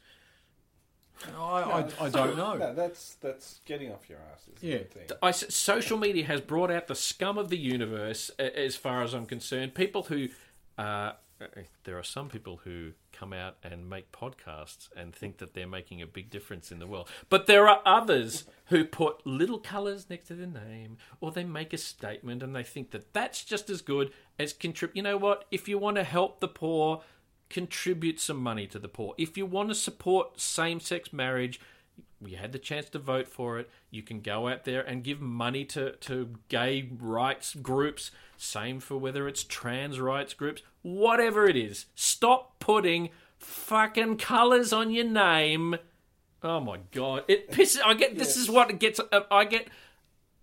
[1.37, 2.55] I, I, I don't know.
[2.57, 4.41] No, that's that's getting off your ass.
[4.55, 4.77] Is Yeah.
[4.79, 5.07] the thing.
[5.21, 9.13] I s social media has brought out the scum of the universe, as far as
[9.13, 9.73] I'm concerned.
[9.73, 10.27] People who,
[10.77, 11.13] uh,
[11.43, 15.67] Uh, there are some people who come out and make podcasts and think that they're
[15.67, 20.09] making a big difference in the world, but there are others who put little colours
[20.09, 23.69] next to their name, or they make a statement and they think that that's just
[23.69, 24.95] as good as contribute.
[24.95, 25.45] You know what?
[25.51, 27.01] If you want to help the poor,
[27.49, 29.13] contribute some money to the poor.
[29.17, 31.59] If you want to support same-sex marriage
[32.25, 33.69] you had the chance to vote for it.
[33.89, 38.11] You can go out there and give money to, to gay rights groups.
[38.43, 40.61] Same for whether it's trans rights groups.
[40.81, 41.85] Whatever it is.
[41.95, 45.77] Stop putting fucking colours on your name.
[46.43, 47.23] Oh my god.
[47.29, 49.69] It pisses I get this is what it gets uh, I get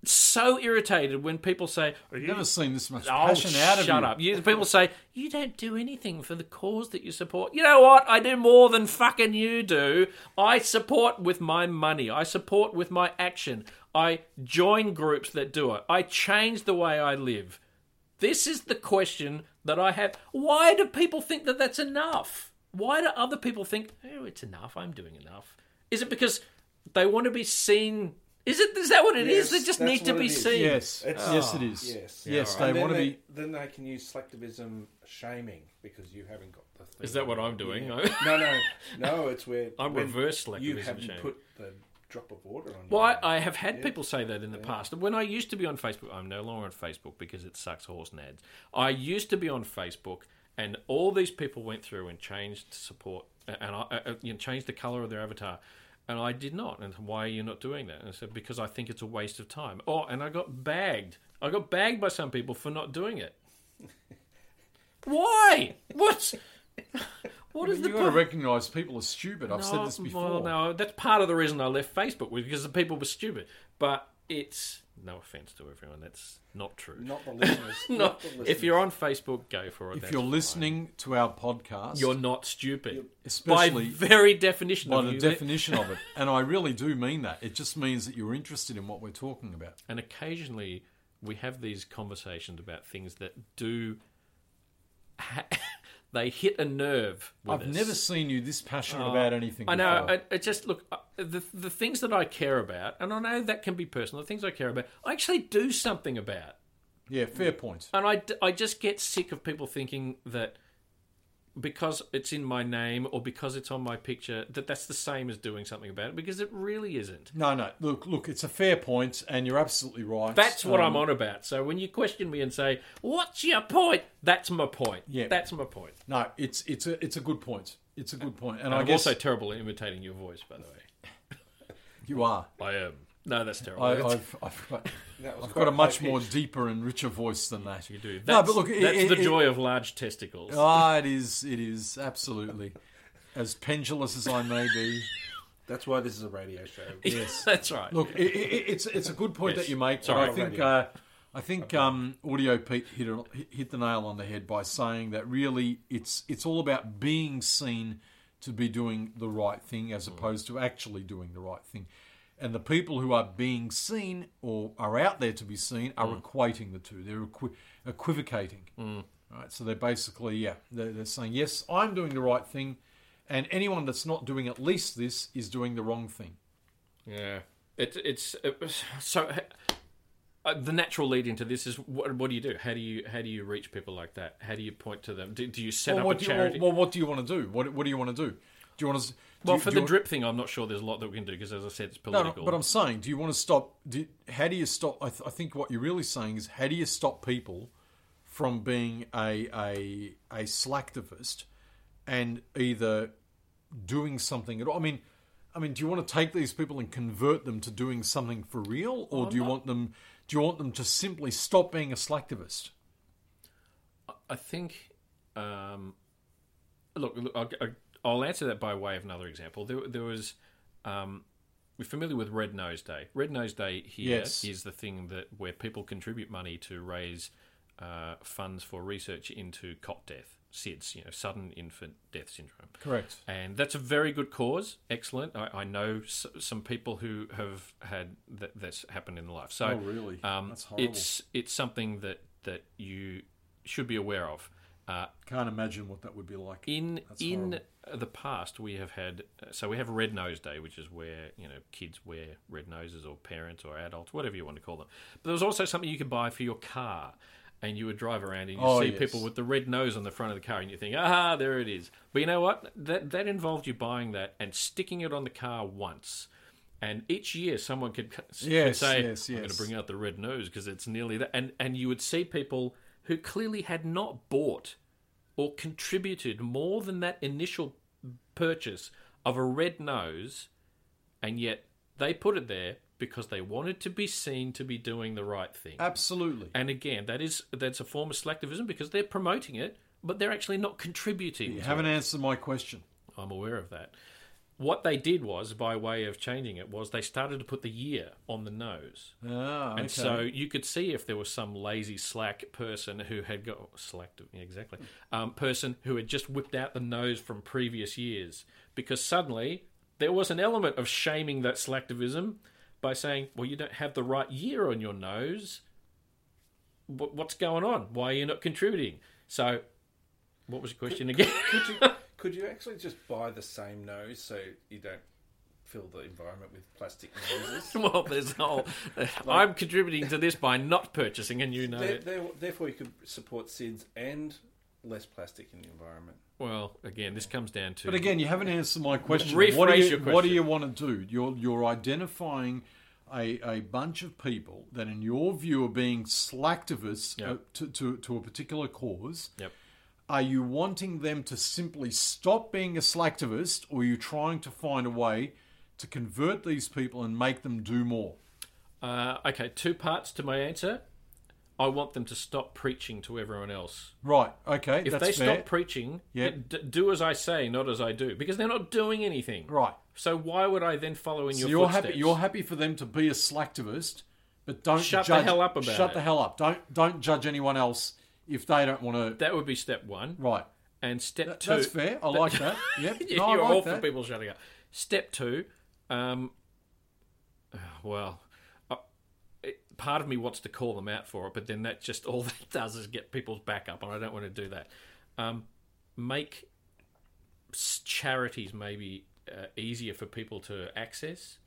[0.03, 4.01] so irritated when people say I've never seen this much Oh, passion out of shut
[4.03, 4.09] you.
[4.09, 4.19] up.
[4.21, 7.53] You, people say, you don't do anything for the cause that you support.
[7.55, 8.09] You know what?
[8.09, 10.07] I do more than fucking you do.
[10.39, 12.09] I support with my money.
[12.09, 13.67] I support with my action.
[13.95, 15.85] I join groups that do it.
[15.87, 17.61] I change the way I live.
[18.21, 20.15] This is the question that I have.
[20.33, 22.53] Why do people think that that's enough?
[22.73, 25.57] Why do other people think, oh, it's enough, I'm doing enough?
[25.91, 26.41] Is it because
[26.93, 28.15] they want to be seen?
[28.47, 28.77] Is it?
[28.77, 29.51] Is that what it is?
[29.51, 30.61] Yes, They just need to be seen.
[30.63, 31.95] Yes, It's- yes, it is.
[31.95, 32.27] Yes.
[32.27, 33.19] yes, And they want to be.
[33.29, 36.85] Then they can use selectivism shaming because you haven't got the.
[36.85, 37.85] Thing Is that what I'm doing?
[37.85, 38.09] Yeah.
[38.25, 38.61] no, no,
[38.99, 39.29] no.
[39.29, 41.21] It's where I'm reverse reverse You haven't shaming.
[41.23, 41.73] put the
[42.11, 42.89] drop of water on.
[42.91, 44.93] Well, your- I, I have had people say that in the past.
[44.93, 47.87] When I used to be on Facebook, I'm no longer on Facebook because it sucks
[47.87, 48.41] horse nads.
[48.75, 50.23] I used to be on Facebook,
[50.59, 53.25] and all these people went through and changed support
[53.61, 55.59] and I, uh, you know, changed the color of their avatar.
[56.09, 56.81] And I did not.
[56.81, 58.01] And why are you not doing that?
[58.01, 59.81] And I said, because I think it's a waste of time.
[59.87, 61.19] Oh, and I got bagged.
[61.41, 63.35] I got bagged by some people for not doing it.
[65.05, 65.77] why?
[65.93, 66.35] What's.
[67.53, 69.51] What is You've the got to recognise people are stupid.
[69.51, 70.41] I've said this before.
[70.41, 73.05] Well, no, that's part of the reason I left Facebook was because the people were
[73.05, 73.47] stupid.
[73.79, 76.01] But it's no offense to everyone.
[76.01, 76.99] That's not true.
[77.01, 77.75] not the listeners.
[77.89, 78.49] Not, not the listeners.
[78.49, 80.05] if you're on Facebook, go for it.
[80.05, 80.31] If you're fine.
[80.31, 82.97] listening to our podcast, you're not stupid.
[82.97, 85.21] by especially very definition by of the you.
[85.21, 87.39] definition of it, and I really do mean that.
[87.41, 89.83] It just means that you're interested in what we're talking about.
[89.89, 90.85] And occasionally
[91.23, 93.97] we have these conversations about things that do.
[95.19, 95.45] Ha-
[96.13, 97.33] they hit a nerve.
[97.45, 97.75] With I've us.
[97.75, 99.69] never seen you this passionate Oh, about anything.
[99.69, 100.07] I know.
[100.09, 103.43] I, I just look uh, the the things that I care about, and I know
[103.43, 104.23] that can be personal.
[104.23, 106.57] The things I care about, I actually do something about,
[107.09, 107.89] yeah, fair point.
[107.95, 110.57] and I, I just get sick of people thinking that
[111.59, 115.29] because it's in my name or because it's on my picture that that's the same
[115.31, 117.33] as doing something about it because it really isn't.
[117.35, 117.71] No, no.
[117.81, 118.29] Look, look.
[118.29, 120.35] It's a fair point, and you're absolutely right.
[120.37, 121.45] That's what I'm Um, on about.
[121.45, 125.03] So when you question me and say, "What's your point?" That's my point.
[125.09, 125.29] Yeah.
[125.29, 125.95] that's my point.
[126.07, 127.77] No, it's it's a it's a good point.
[127.97, 130.41] It's a good point, and, And I I'm guess also terrible at imitating your voice,
[130.49, 131.39] by the way.
[132.07, 132.47] you are.
[132.61, 132.93] I am.
[133.27, 133.85] No, that's terrible.
[133.85, 134.87] I, I've I've got,
[135.21, 137.91] That I've got a much more deeper and richer voice than that.
[137.91, 138.21] you do.
[138.25, 140.53] That's, No, but look, it- that's it- the it- joy of large testicles.
[140.57, 141.45] Ah, it is.
[141.45, 142.73] It is absolutely.
[143.37, 145.03] As pendulous as I may be,
[145.67, 146.83] That's why this is a radio show.
[147.05, 147.93] yes, that's right.
[147.93, 149.67] look, it, it, it's it's a good point Yes.
[149.67, 150.03] that you make.
[150.03, 150.29] Sorry.
[150.29, 150.87] I think uh,
[151.33, 155.11] I think um, Audio Pete hit it, hit the nail on the head by saying
[155.11, 158.01] that really it's it's all about being seen
[158.41, 161.87] to be doing the right thing as opposed to actually doing the right thing.
[162.43, 166.09] And the people who are being seen or are out there to be seen are
[166.17, 167.03] equating the two.
[167.03, 167.51] They're equi-
[167.87, 168.63] equivocating.
[169.33, 172.79] Right, so they're basically, yeah, they're, they're saying, yes, I'm doing the right thing,
[173.29, 176.33] and anyone that's not doing at least this is doing the wrong thing.
[177.07, 177.41] Yeah,
[177.77, 178.57] it, it's it,
[178.99, 179.31] so.
[180.43, 182.55] Uh, the natural lead into this is what, what do you do?
[182.59, 184.37] How do you how do you reach people like that?
[184.41, 185.35] How do you point to them?
[185.35, 186.59] Do, do you set Well, up what a do you, charity?
[186.59, 187.49] well, well, what do you want to do?
[187.51, 188.31] What, what do you want to do?
[188.31, 188.37] Do
[188.79, 189.13] you want to?
[189.45, 191.25] Well, you- for the drip thing, I'm not sure there's a lot that we can
[191.25, 192.45] do because, as I said, it's No, no, political.
[192.45, 193.77] but I'm saying, do you want to stop?
[193.89, 194.99] Do, how do you stop?
[195.03, 197.71] I, th- I think what you're really saying is, how do you stop people
[198.25, 201.45] from being a a a slacktivist
[202.07, 203.13] and either
[203.87, 204.77] doing something at all?
[204.77, 205.01] I mean,
[205.55, 208.43] I mean, do you want to take these people and convert them to doing something
[208.45, 209.95] for real, or do you want them?
[210.29, 212.71] Do you want them to simply stop being a slacktivist?
[214.29, 214.91] I think,
[215.35, 215.95] um,
[216.95, 217.49] look, look I'll,
[218.05, 219.65] I'll answer that by way of another example.
[219.65, 220.35] There, there was,
[220.85, 221.25] um,
[221.79, 223.09] we're familiar with Red Nose Day.
[223.15, 224.63] Red Nose Day here is Yes.
[224.63, 227.31] the thing that where people contribute money to raise
[227.79, 232.69] uh, funds for research into cot death, SIDS, you know, sudden infant death syndrome.
[232.79, 233.17] Correct.
[233.27, 234.77] and that's a very good cause.
[234.91, 235.35] Excellent.
[235.35, 239.51] I, I know s- some people who have had that, that's happened in their life.
[239.53, 240.19] So, Oh, really?
[240.23, 240.91] Um, That's horrible.
[240.91, 243.23] It's it's something that that you
[243.65, 244.51] should be aware of.
[244.91, 246.65] Uh, Can't imagine what that would be like.
[246.67, 247.61] in That's in
[247.95, 249.23] the past, we have had
[249.53, 253.05] so we have Red Nose Day, which is where you know kids wear red noses,
[253.07, 254.87] or parents, or adults, whatever you want to call them.
[255.15, 257.15] But there was also something you could buy for your car,
[257.63, 258.99] and you would drive around and you Oh, see yes.
[258.99, 261.37] people with the red nose on the front of the car, and you think, ah,
[261.37, 261.91] there it is.
[262.13, 262.73] But you know what?
[262.77, 266.29] That that involved you buying that and sticking it on the car once.
[266.83, 269.97] And each year, someone could, c- could say, yes, "I'm going to bring out the
[269.97, 272.75] red nose because it's nearly that." And and you would see people
[273.05, 274.77] who clearly had not bought
[275.41, 277.75] or contributed more than that initial
[278.35, 278.91] purchase
[279.25, 280.49] of a red nose,
[281.23, 281.65] and yet
[281.97, 285.57] they put it there because they wanted to be seen to be doing the right
[285.57, 285.77] thing.
[285.81, 286.51] Absolutely.
[286.55, 290.31] And again, that is that's a form of slacktivism because they're promoting it, but they're
[290.31, 291.55] actually not contributing.
[291.55, 291.95] You haven't it.
[291.95, 292.83] answered my question.
[293.17, 293.95] I'm aware of that.
[294.61, 297.71] What they did was, by way of changing it, was they started to put the
[297.71, 299.15] year on the nose.
[299.27, 299.81] Ah, okay.
[299.81, 303.71] And so you could see if there was some lazy slack person who had got
[303.77, 304.79] slacked yeah, exactly
[305.13, 308.45] um, person who had just whipped out the nose from previous years
[308.75, 309.65] because suddenly
[309.97, 312.35] there was an element of shaming that slacktivism
[312.83, 315.63] by saying, "Well, you don't have the right year on your nose.
[316.87, 317.95] What's going on?
[317.95, 319.61] Why are you not contributing?" So,
[320.49, 321.33] what was the question again?
[321.51, 321.91] Could you
[322.21, 325.01] could you actually just buy the same nose so you don't
[325.65, 327.75] fill the environment with plastic noses?
[327.75, 328.67] well, there's a whole.
[329.29, 331.81] I'm contributing to this by not purchasing a new nose.
[331.81, 334.37] There- there- therefore, you could support SIDS and
[334.85, 336.19] less plastic in the environment.
[336.39, 337.87] Well, again, this comes down to.
[337.87, 339.37] But again, you haven't answered my question.
[339.37, 341.07] Rephrase what do you, your What do you want to do?
[341.09, 342.63] You're you're identifying
[343.15, 347.29] a, a bunch of people that, in your view, are being slacktivists Yep.
[347.29, 349.31] uh, to, to to a particular cause.
[349.39, 349.53] Yep.
[350.11, 354.51] Are you wanting them to simply stop being a slacktivist, or are you trying to
[354.51, 355.35] find a way
[355.79, 358.15] to convert these people and make them do more?
[358.83, 360.81] Uh, okay, two parts to my answer.
[361.61, 363.93] I want them to stop preaching to everyone else.
[364.03, 364.33] Right.
[364.49, 364.83] Okay.
[364.85, 365.35] If they fair.
[365.37, 366.49] stop preaching, Yep.
[366.49, 369.47] d- do as I say, not as I do, because they're not doing anything.
[369.47, 369.75] right.
[369.95, 371.87] So why would I then follow in So your you're footsteps?
[371.89, 371.99] happy.
[371.99, 374.03] You're happy for them to be a slacktivist,
[374.45, 375.77] but don't Shut the hell up about Shut it.
[375.77, 376.37] Shut the hell up.
[376.37, 377.93] Don't don't judge anyone else
[378.31, 379.15] if they don't want to.
[379.23, 380.17] That would be step one.
[380.19, 380.45] Right.
[380.83, 381.51] And step That- two.
[381.51, 381.99] that's fair.
[382.03, 382.57] I like that.
[382.81, 383.03] Yep.
[383.09, 383.77] Yeah, No, you're like all that.
[383.77, 384.39] for people shutting up.
[384.73, 385.45] Step two,
[385.91, 386.31] um,
[387.83, 388.21] well,
[388.71, 388.77] uh,
[389.43, 392.05] it, part of me wants to call them out for it, but then that just
[392.07, 394.69] all that does is get people's back up, and I don't want to do that.
[395.19, 395.45] Um,
[395.97, 396.49] make
[397.85, 401.39] charities maybe uh, easier for people to access.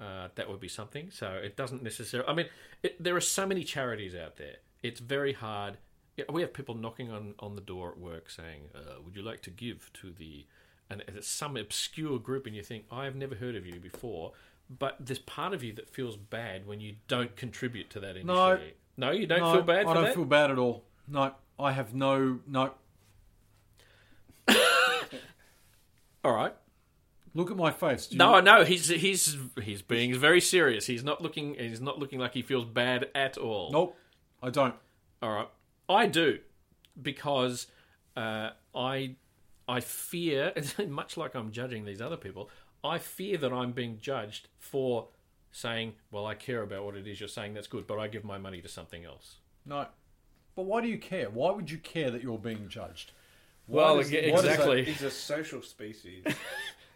[0.00, 1.10] Uh, that would be something.
[1.10, 2.28] So it doesn't necessarily.
[2.28, 2.46] I mean,
[2.84, 4.56] it, there are so many charities out there.
[4.82, 5.76] It's very hard.
[6.18, 9.22] Yeah, we have people knocking on, on the door at work saying, uh, "Would you
[9.22, 10.44] like to give to the?"
[10.90, 14.32] And it's some obscure group, and you think, "I have never heard of you before."
[14.68, 18.50] But there's part of you that feels bad when you don't contribute to that No.
[18.52, 18.74] initially.
[18.98, 20.14] No, you don't no, feel bad for I don't that.
[20.14, 20.84] feel bad at all.
[21.06, 22.74] No, I have no no.
[26.24, 26.54] All right.
[27.34, 28.08] Look at my face.
[28.08, 30.86] Do you- No, no, he's he's he's being very serious.
[30.86, 31.54] He's not looking.
[31.54, 33.70] He's not looking like he feels bad at all.
[33.70, 33.96] Nope.
[34.42, 34.74] I don't.
[35.22, 35.48] All right,
[35.88, 36.38] I do
[37.00, 37.66] because
[38.16, 39.16] uh, I
[39.68, 40.52] I fear,
[40.88, 42.50] much like I'm judging these other people,
[42.84, 45.08] I fear that I'm being judged for
[45.52, 47.54] saying, "Well, I care about what it is you're saying.
[47.54, 49.36] That's good, but I give my money to something else."
[49.66, 49.86] No.
[50.56, 51.30] But why do you care?
[51.30, 53.12] Why would you care that you're being judged?
[53.68, 54.84] Well, does- aga- why does that- exactly.
[54.84, 56.24] He's a social species.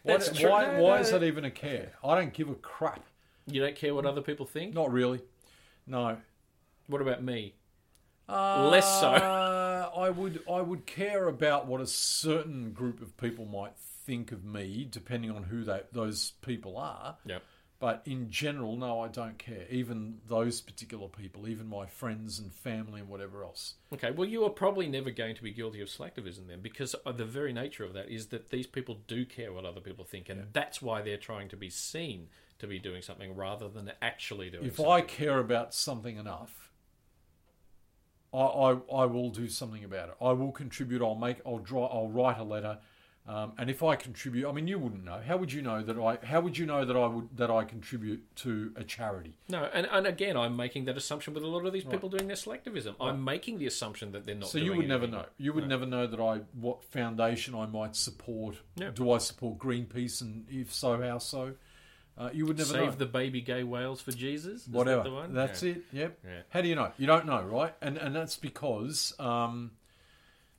[0.05, 0.49] Why, That's true.
[0.49, 1.01] why, No, why no.
[1.01, 1.93] is that even a care?
[2.03, 3.05] I don't give a crap.
[3.47, 4.73] You don't care what other people think.
[4.73, 5.21] Not really.
[5.87, 6.17] No.
[6.87, 7.53] What about me?
[8.27, 9.09] Uh, Less so.
[9.95, 14.43] I would I would care about what a certain group of people might think of
[14.43, 17.17] me, depending on who that those people are.
[17.25, 17.43] Yep.
[17.79, 19.65] But in general, no, I don't care.
[19.69, 23.73] Even those particular people, even my friends and family and whatever else.
[23.93, 27.25] Okay, well, you are probably never going to be guilty of slacktivism then, because the
[27.25, 30.47] very nature of that is that these people do care what other people think, and
[30.53, 34.65] that's why they're trying to be seen to be doing something rather than actually doing
[34.65, 34.93] If something.
[34.93, 36.62] I care about something enough,
[38.33, 40.15] I, I I will do something about it.
[40.21, 41.01] I will contribute.
[41.01, 41.37] I'll make.
[41.45, 41.85] I'll draw.
[41.87, 42.79] I'll write a letter.
[43.25, 45.21] Um, and if I contribute, I mean, you wouldn't know.
[45.25, 46.25] How would you know that I?
[46.25, 49.35] How would you know that I would that I contribute to a charity?
[49.47, 52.27] No, and, and again, I'm making that assumption with a lot of these people doing
[52.27, 52.95] their slacktivism.
[52.99, 54.49] I'm making the assumption that they're not.
[54.49, 55.25] So you would never know.
[55.37, 58.57] You would never know that I what foundation I might support.
[58.93, 61.53] Do I support Greenpeace, and if so, how so?
[62.17, 62.91] Uh, you would never Save know.
[62.91, 64.61] the baby gay whales for Jesus.
[64.61, 65.03] Is that Whatever.
[65.03, 65.33] the one?
[65.33, 65.71] That's Yeah.
[65.71, 65.83] it.
[65.91, 66.19] Yep.
[66.23, 66.41] Yeah.
[66.49, 66.91] How do you know?
[66.97, 67.73] You don't know, right?
[67.81, 69.71] And and that's because um,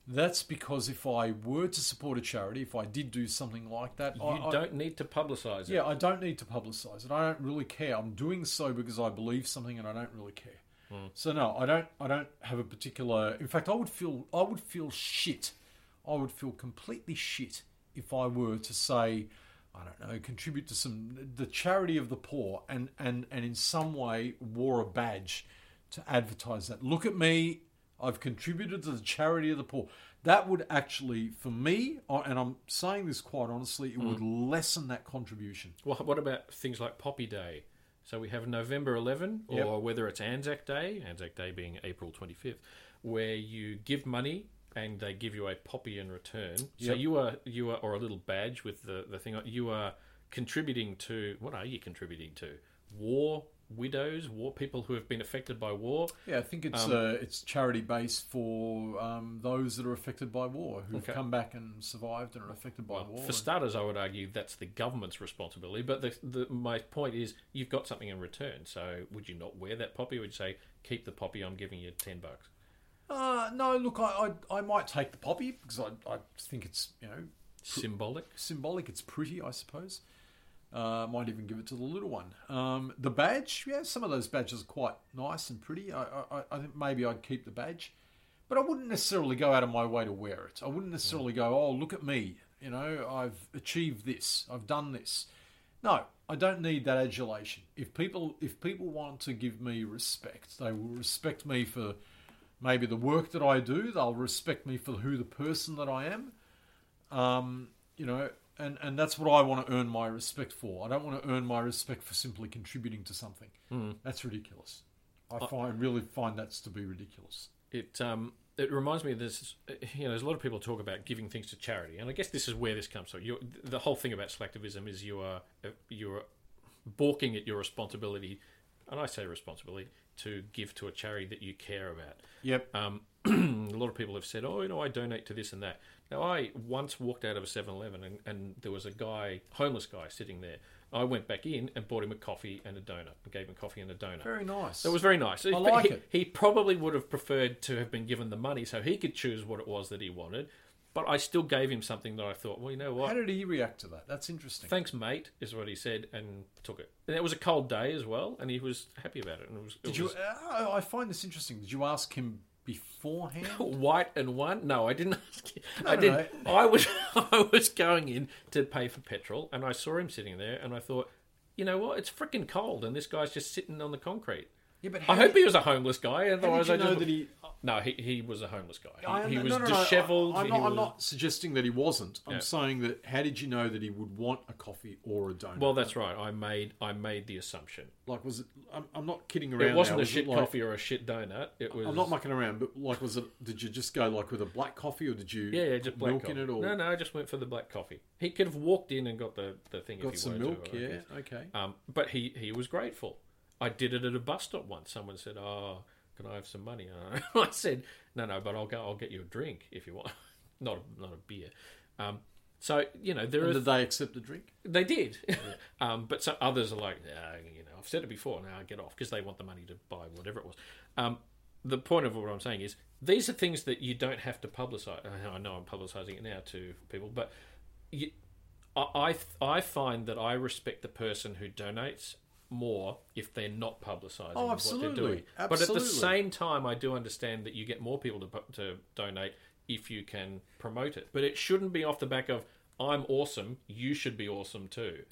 [0.07, 3.96] that's because if I were to support a charity, if I did do something like
[3.96, 5.68] that, You I, I- don't need to publicise it.
[5.74, 7.11] yeah, I don't need to publicise it.
[7.11, 7.96] I don't really care.
[7.96, 10.61] I'm doing so because I believe something, and I don't really care.
[10.90, 11.07] Hmm.
[11.14, 11.86] So no, I don't.
[12.00, 13.36] I don't have a particular.
[13.40, 14.26] In fact, I would feel.
[14.34, 15.52] I would feel shit.
[16.07, 17.62] I would feel completely shit
[17.94, 19.26] if I were to say,
[19.74, 23.54] I don't know, contribute to some the charity of the poor, and and and in
[23.54, 25.46] some way wore a badge
[25.92, 26.82] to advertise that.
[26.82, 27.62] Look at me.
[28.00, 29.88] I've contributed to the charity of the poor.
[30.24, 34.08] That would actually, for me, and I'm saying this quite honestly, it mm.
[34.08, 35.74] would lessen that contribution.
[35.84, 37.64] Well, what about things like Poppy Day?
[38.04, 39.82] So we have November 11, or Yep.
[39.82, 42.58] whether it's Anzac Day, Anzac Day being April 25th,
[43.02, 46.56] where you give money and they give you a poppy in return.
[46.58, 46.98] So Yep.
[46.98, 49.38] you are you are or a little badge with the the thing.
[49.44, 49.94] You are
[50.30, 52.58] contributing to what are you contributing to?
[52.96, 56.06] War widows, war people who have been affected by war.
[56.26, 60.30] Yeah, I think Um, it's uh, it's charity based for um, those that are affected
[60.30, 61.12] by war, who've Okay.
[61.14, 63.22] come back and survived and are affected by Well, war.
[63.24, 65.82] for starters, I would argue that's the government's responsibility.
[65.82, 68.66] But the, the, my point is, you've got something in return.
[68.66, 70.18] So would you not wear that poppy?
[70.18, 71.42] Would you say, keep the poppy?
[71.42, 72.48] I'm giving you ten bucks.
[73.14, 76.90] Uh, no, look, I, I I might take the poppy because I, I think it's
[77.00, 77.24] you know
[77.62, 78.26] Symbolic.
[78.34, 78.88] symbolic.
[78.90, 80.00] It's pretty, I suppose.
[80.72, 82.34] Uh, might even give it to the little one.
[82.48, 85.92] Um, the badge, yeah, some of those badges are quite nice and pretty.
[85.92, 87.94] I, I, I think maybe I'd keep the badge,
[88.48, 90.60] but I wouldn't necessarily go out of my way to wear it.
[90.64, 94.90] I wouldn't necessarily go, oh, look at me, you know, I've achieved this, I've done
[94.90, 95.26] this.
[95.84, 97.62] No, I don't need that adulation.
[97.76, 101.94] If people, if people want to give me respect, they will respect me for
[102.64, 103.92] maybe the work that I do.
[103.92, 106.32] They'll respect me for who the person that I am.
[107.10, 110.84] Um, you know, and and that's what I want to earn my respect for.
[110.84, 113.48] I don't want to earn my respect for simply contributing to something.
[114.02, 114.82] That's ridiculous.
[115.30, 117.48] I find really find that's to be ridiculous.
[117.72, 119.56] it um it reminds me of this
[119.94, 122.12] you know there's a lot of people talk about giving things to charity and i
[122.12, 125.20] guess this is where this comes from you the whole thing about slacktivism is you
[125.20, 125.40] are
[125.88, 126.22] you are
[126.86, 128.38] balking at your responsibility
[128.88, 129.88] and i say responsibility
[130.18, 132.74] to give to a charity that you care about Yep.
[132.74, 135.62] um, a lot of people have said, "Oh, you know, I donate to this and
[135.62, 139.40] that." Now, I once walked out of a 7-Eleven and, and there was a guy,
[139.52, 140.58] homeless guy, sitting there.
[140.92, 143.54] I went back in and bought him a coffee and a donut, and gave him
[143.56, 144.22] a coffee and a donut.
[144.22, 144.84] Very nice.
[144.84, 145.42] It was very nice.
[145.42, 146.06] But like he, it.
[146.10, 149.44] He probably would have preferred to have been given the money so he could choose
[149.44, 150.48] what it was that he wanted.
[150.95, 153.09] But I still gave him something that I thought, well, you know what?
[153.09, 154.07] How did he react to that?
[154.07, 154.70] That's interesting.
[154.70, 156.90] Thanks, mate, is what he said, and took it.
[157.09, 159.49] And it was a cold day as well, and he was happy about it.
[159.49, 160.05] And it was, it Did you?
[160.05, 161.59] was Uh, I find this interesting.
[161.59, 163.49] Did you ask him beforehand?
[163.59, 164.66] white and one?
[164.68, 165.51] No, I didn't ask.
[165.84, 166.28] No, I no, did.
[166.47, 166.86] I was
[167.16, 170.72] I was going in to pay for petrol, and I saw him sitting there, and
[170.74, 171.11] I thought,
[171.57, 171.99] you know what?
[171.99, 174.47] It's freaking cold, and this guy's just sitting on the concrete.
[174.85, 176.28] Yeah, but I hope he was a homeless guy.
[176.28, 177.26] Otherwise, I know just that he?
[177.62, 179.24] no, he he was a homeless guy.
[179.26, 180.37] He, he was no, no, no, dishevelled.
[180.37, 182.20] I, am not, was, not suggesting that he wasn't.
[182.26, 182.39] I'm Yeah.
[182.41, 183.03] saying that.
[183.07, 185.59] How did you know that he would want a coffee or a donut?
[185.59, 186.14] Well, that's right.
[186.14, 187.85] I made I made the assumption.
[188.07, 188.47] like was it?
[188.74, 189.70] I'm, I'm not kidding around.
[189.70, 190.01] It wasn't now.
[190.01, 191.49] a Was shit like- coffee or a shit donut.
[191.59, 191.87] It was.
[191.87, 193.24] I'm not mucking around, but like, was it?
[193.43, 195.45] Did you just go like with a black coffee, or did you?
[195.45, 196.32] Yeah, yeah, just milk coffee.
[196.32, 198.01] in it, or No, no, I just went for the black coffee.
[198.18, 200.45] He could have walked in and got the, the thing if got he some wanted
[200.45, 200.70] milk?
[200.70, 200.78] to.
[200.78, 201.45] Yeah, okay.
[201.55, 203.16] Um, but he, he was grateful.
[203.64, 204.92] I did it at a bus stop once.
[204.92, 205.84] Someone said, "Oh,
[206.16, 206.88] can I have some money?"
[207.34, 207.84] I said,
[208.14, 208.80] "No, no, but I'll go.
[208.82, 210.08] I'll get you a drink if you want,
[210.60, 211.48] not a, not a beer."
[211.98, 212.18] Um,
[212.60, 214.52] so you know there And are did they accept the drink?
[214.64, 215.18] they did,
[215.80, 218.42] um, but some others are like, nah, you know, I've said it before.
[218.42, 220.54] Now I get off because they want the money to buy whatever it was.
[220.96, 221.18] Um,
[221.64, 224.48] the point of what I'm saying is these are things that you don't have to
[224.48, 225.00] publicize.
[225.32, 227.32] I know I'm publicizing it now to people, but
[227.90, 228.10] you,
[228.76, 232.16] I, I I find that I respect the person who donates
[232.51, 235.22] more if they're not publicising Oh, what they're doing.
[235.36, 238.76] But at the same time, I do understand that you get more people to to
[238.95, 239.32] donate
[239.68, 241.09] if you can promote it.
[241.12, 242.45] But it shouldn't be off the back of
[242.78, 245.05] I'm awesome, you should be awesome too.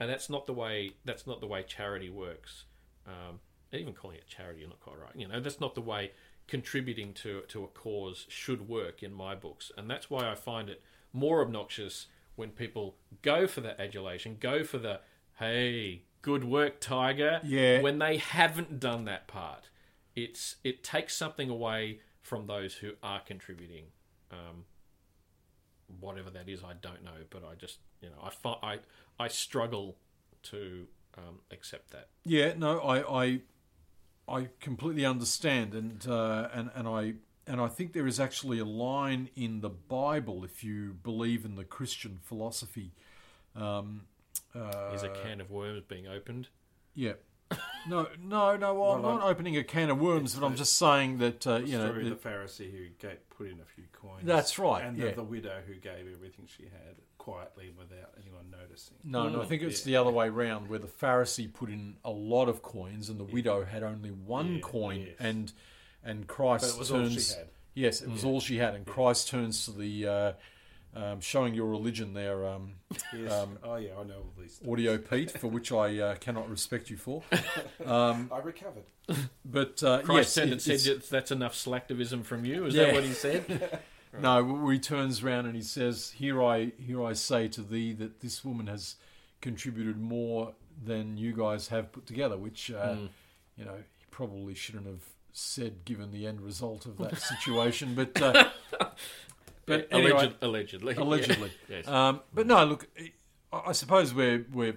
[0.00, 2.64] And that's not the way that's not the way charity works.
[3.06, 3.40] Um,
[3.72, 5.14] even calling it charity, you're not quite right.
[5.14, 6.12] You know, that's not the way
[6.46, 10.68] contributing to to a cause should work in my books, and that's why I find
[10.68, 12.06] it more obnoxious
[12.36, 15.00] when people go for the adulation, go for the
[15.38, 17.40] hey, good work, Tiger.
[17.44, 17.82] Yeah.
[17.82, 19.68] When they haven't done that part,
[20.16, 23.84] it's it takes something away from those who are contributing.
[24.30, 24.64] Um,
[26.00, 28.78] whatever that is, I don't know, but I just you know I fi- I
[29.22, 29.96] I struggle
[30.44, 30.86] to
[31.18, 32.08] um, accept that.
[32.24, 33.40] Yeah, no, I, I,
[34.26, 37.14] I completely understand, and uh, and and I
[37.46, 41.54] and I think there is actually a line in the Bible, if you believe in
[41.56, 42.92] the Christian philosophy.
[43.54, 44.06] Um,
[44.54, 46.48] uh, Is a can of worms being opened?
[46.94, 47.14] yeah.
[47.86, 48.72] No, no, no.
[48.74, 51.18] Well, I'm Well, not opening a can of worms, it's but I'm the- just saying
[51.18, 51.88] that uh, The you know.
[51.88, 54.22] story the- of the Pharisee who gave, put in a few coins.
[54.24, 55.10] That's right, And yeah.
[55.10, 58.96] the, the widow who gave everything she had quietly without anyone noticing.
[59.04, 59.84] No, no, I think it's yeah.
[59.92, 63.24] the other way round, where the Pharisee put in a lot of coins and the
[63.24, 65.16] widow had only one Yeah, coin, yes.
[65.18, 65.52] and
[66.02, 67.28] and Christ But it was all turns.
[67.28, 67.48] she had.
[67.74, 70.32] Yes, it was all she had, and Christ turns to the uh,
[70.96, 72.72] um, showing your religion there, um,
[73.12, 73.32] Yes.
[73.32, 74.54] Um, oh yeah, I know all these.
[74.54, 74.68] Stuff.
[74.68, 77.22] audio Pete, for which I uh, cannot respect you for.
[77.84, 78.84] Um, I recovered.
[79.44, 82.66] but uh, Christ yes, turned it- and said it's- "That's- that's enough slacktivism from you.
[82.66, 82.84] Is Yeah.
[82.86, 83.80] that what he said?
[84.20, 88.20] No, he turns around and he says, "Here I, here I say to thee that
[88.20, 88.94] this woman has
[89.40, 93.08] contributed more than you guys have put together." Which, uh, Mm.
[93.56, 97.96] you know, he probably shouldn't have said, given the end result of that situation.
[97.96, 98.50] But, uh,
[99.66, 101.52] but anyway, alleged- allegedly, allegedly.
[101.68, 101.76] Yeah.
[101.76, 101.88] Yes.
[101.88, 102.86] Um, but no, look,
[103.52, 104.76] I I suppose we're we're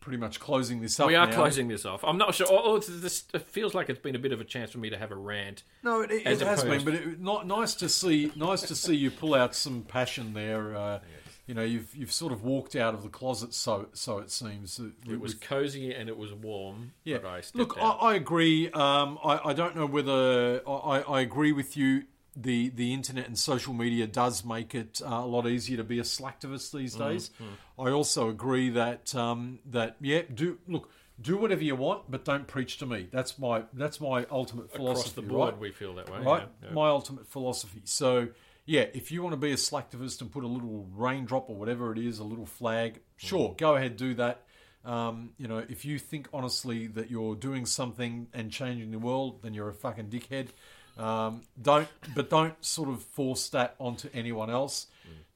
[0.00, 1.08] pretty much closing this up.
[1.08, 1.34] we are now.
[1.34, 2.04] closing this off.
[2.04, 2.46] I'm not sure.
[2.48, 4.88] Oh, oh, this it feels like it's been a bit of a chance for me
[4.90, 5.64] to have a rant.
[5.82, 8.30] No, it, it As has been, but it, not nice to see.
[8.36, 10.76] Nice to see you pull out some passion there.
[10.76, 11.00] Uh,
[11.48, 14.80] You know, you've you've sort of walked out of the closet, so so it seems.
[15.08, 16.92] It was cozy and it was warm.
[17.04, 17.18] yeah.
[17.18, 17.90] But I Look, I.
[18.10, 18.68] I agree.
[18.72, 22.02] Um, I, I don't know whether I, I agree with you.
[22.36, 25.98] The the internet and social media does make it uh, a lot easier to be
[25.98, 27.08] a slacktivist these Mm-hmm.
[27.08, 27.30] days.
[27.78, 30.90] I also agree that um, that yeah, do look.
[31.18, 33.08] Do whatever you want, but don't preach to me.
[33.10, 35.08] That's my that's my ultimate philosophy.
[35.08, 35.60] Across the board, right?
[35.60, 36.18] we feel that way.
[36.18, 36.42] right?
[36.62, 36.74] yeah, yeah.
[36.74, 37.80] My ultimate philosophy.
[37.84, 38.28] So,
[38.66, 41.90] yeah, if you want to be a slacktivist and put a little raindrop or whatever
[41.90, 44.42] it is, a little flag, sure, go ahead, do that.
[44.84, 49.40] Um, you know, if you think honestly that you're doing something and changing the world,
[49.42, 50.48] then you're a fucking dickhead.
[50.96, 54.86] Um, don't, but don't sort of force that onto anyone else.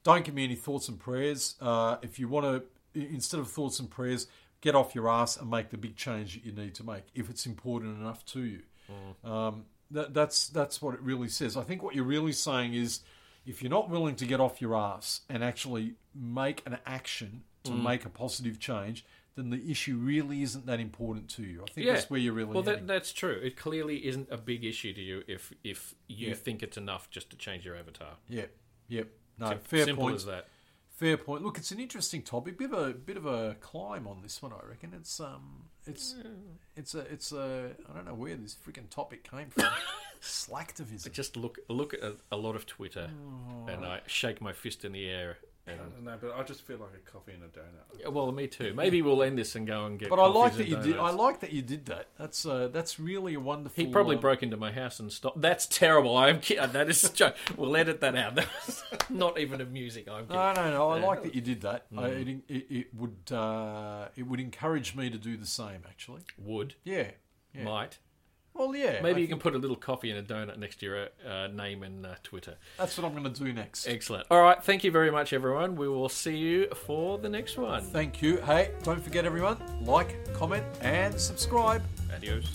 [0.03, 1.55] Don't give me any thoughts and prayers.
[1.61, 2.63] Uh, if you want
[2.95, 4.25] to, instead of thoughts and prayers,
[4.61, 7.29] get off your ass and make the big change that you need to make if
[7.29, 8.61] it's important enough to you.
[9.23, 11.55] Um, that, that's that's what it really says.
[11.55, 13.01] I think what you're really saying is,
[13.45, 17.71] if you're not willing to get off your ass and actually make an action to
[17.83, 19.05] make a positive change,
[19.35, 21.63] then the issue really isn't that important to you.
[21.67, 22.63] I think that's where you're really well.
[22.63, 23.39] That, that's true.
[23.41, 26.33] It clearly isn't a big issue to you if if you Yeah.
[26.33, 28.17] think it's enough just to change your avatar.
[28.29, 28.51] Yep,
[28.89, 29.07] yep.
[29.37, 30.15] No, Sim- fair simple point.
[30.15, 30.47] as that.
[30.89, 31.43] Fair point.
[31.43, 32.57] Look, it's an interesting topic.
[32.59, 34.93] Bit of a bit of a climb on this one, I reckon.
[34.93, 36.15] It's um, it's
[36.75, 39.65] it's a it's a I don't know where this freaking topic came from.
[40.21, 41.11] Slacktivism.
[41.11, 43.09] Just look look at a, a lot of Twitter,
[43.67, 45.37] and I shake my fist in the air.
[45.67, 47.99] And don't but I just feel like a coffee and a donut.
[47.99, 48.73] Yeah, well, me too.
[48.73, 50.09] Maybe we'll end this and go and get.
[50.09, 50.99] But I like coffees that and you did.
[50.99, 51.17] I donuts.
[51.17, 52.07] like that you did that.
[52.17, 53.83] That's uh, that's really a wonderful.
[53.85, 55.39] He probably uh, broke into my house and stopped.
[55.39, 56.17] That's terrible.
[56.17, 56.71] I'm kidding.
[56.71, 57.03] That is.
[57.03, 57.35] a joke.
[57.57, 58.35] We'll edit that out.
[58.41, 60.05] That was not even amusing.
[60.09, 60.35] I'm kidding.
[60.35, 60.89] No, no, no.
[60.89, 61.85] I like that you did that.
[61.95, 62.41] I, Mm.
[62.47, 65.83] it, it, it would uh, it would encourage me to do the same.
[65.87, 67.11] Actually, Would yeah.
[67.53, 67.63] yeah.
[67.63, 67.99] might
[68.53, 69.01] Well, yeah.
[69.01, 71.47] maybe I you can put a little coffee and a donut next to your uh,
[71.47, 72.55] name and uh, Twitter.
[72.77, 73.87] That's what I'm going to do next.
[73.87, 74.27] Excellent.
[74.29, 74.61] All right.
[74.63, 75.75] Thank you very much, everyone.
[75.75, 77.83] We will see you for the next one.
[77.83, 78.37] Thank you.
[78.37, 81.81] Hey, don't forget everyone, like, comment, and subscribe.
[82.15, 82.51] Adios.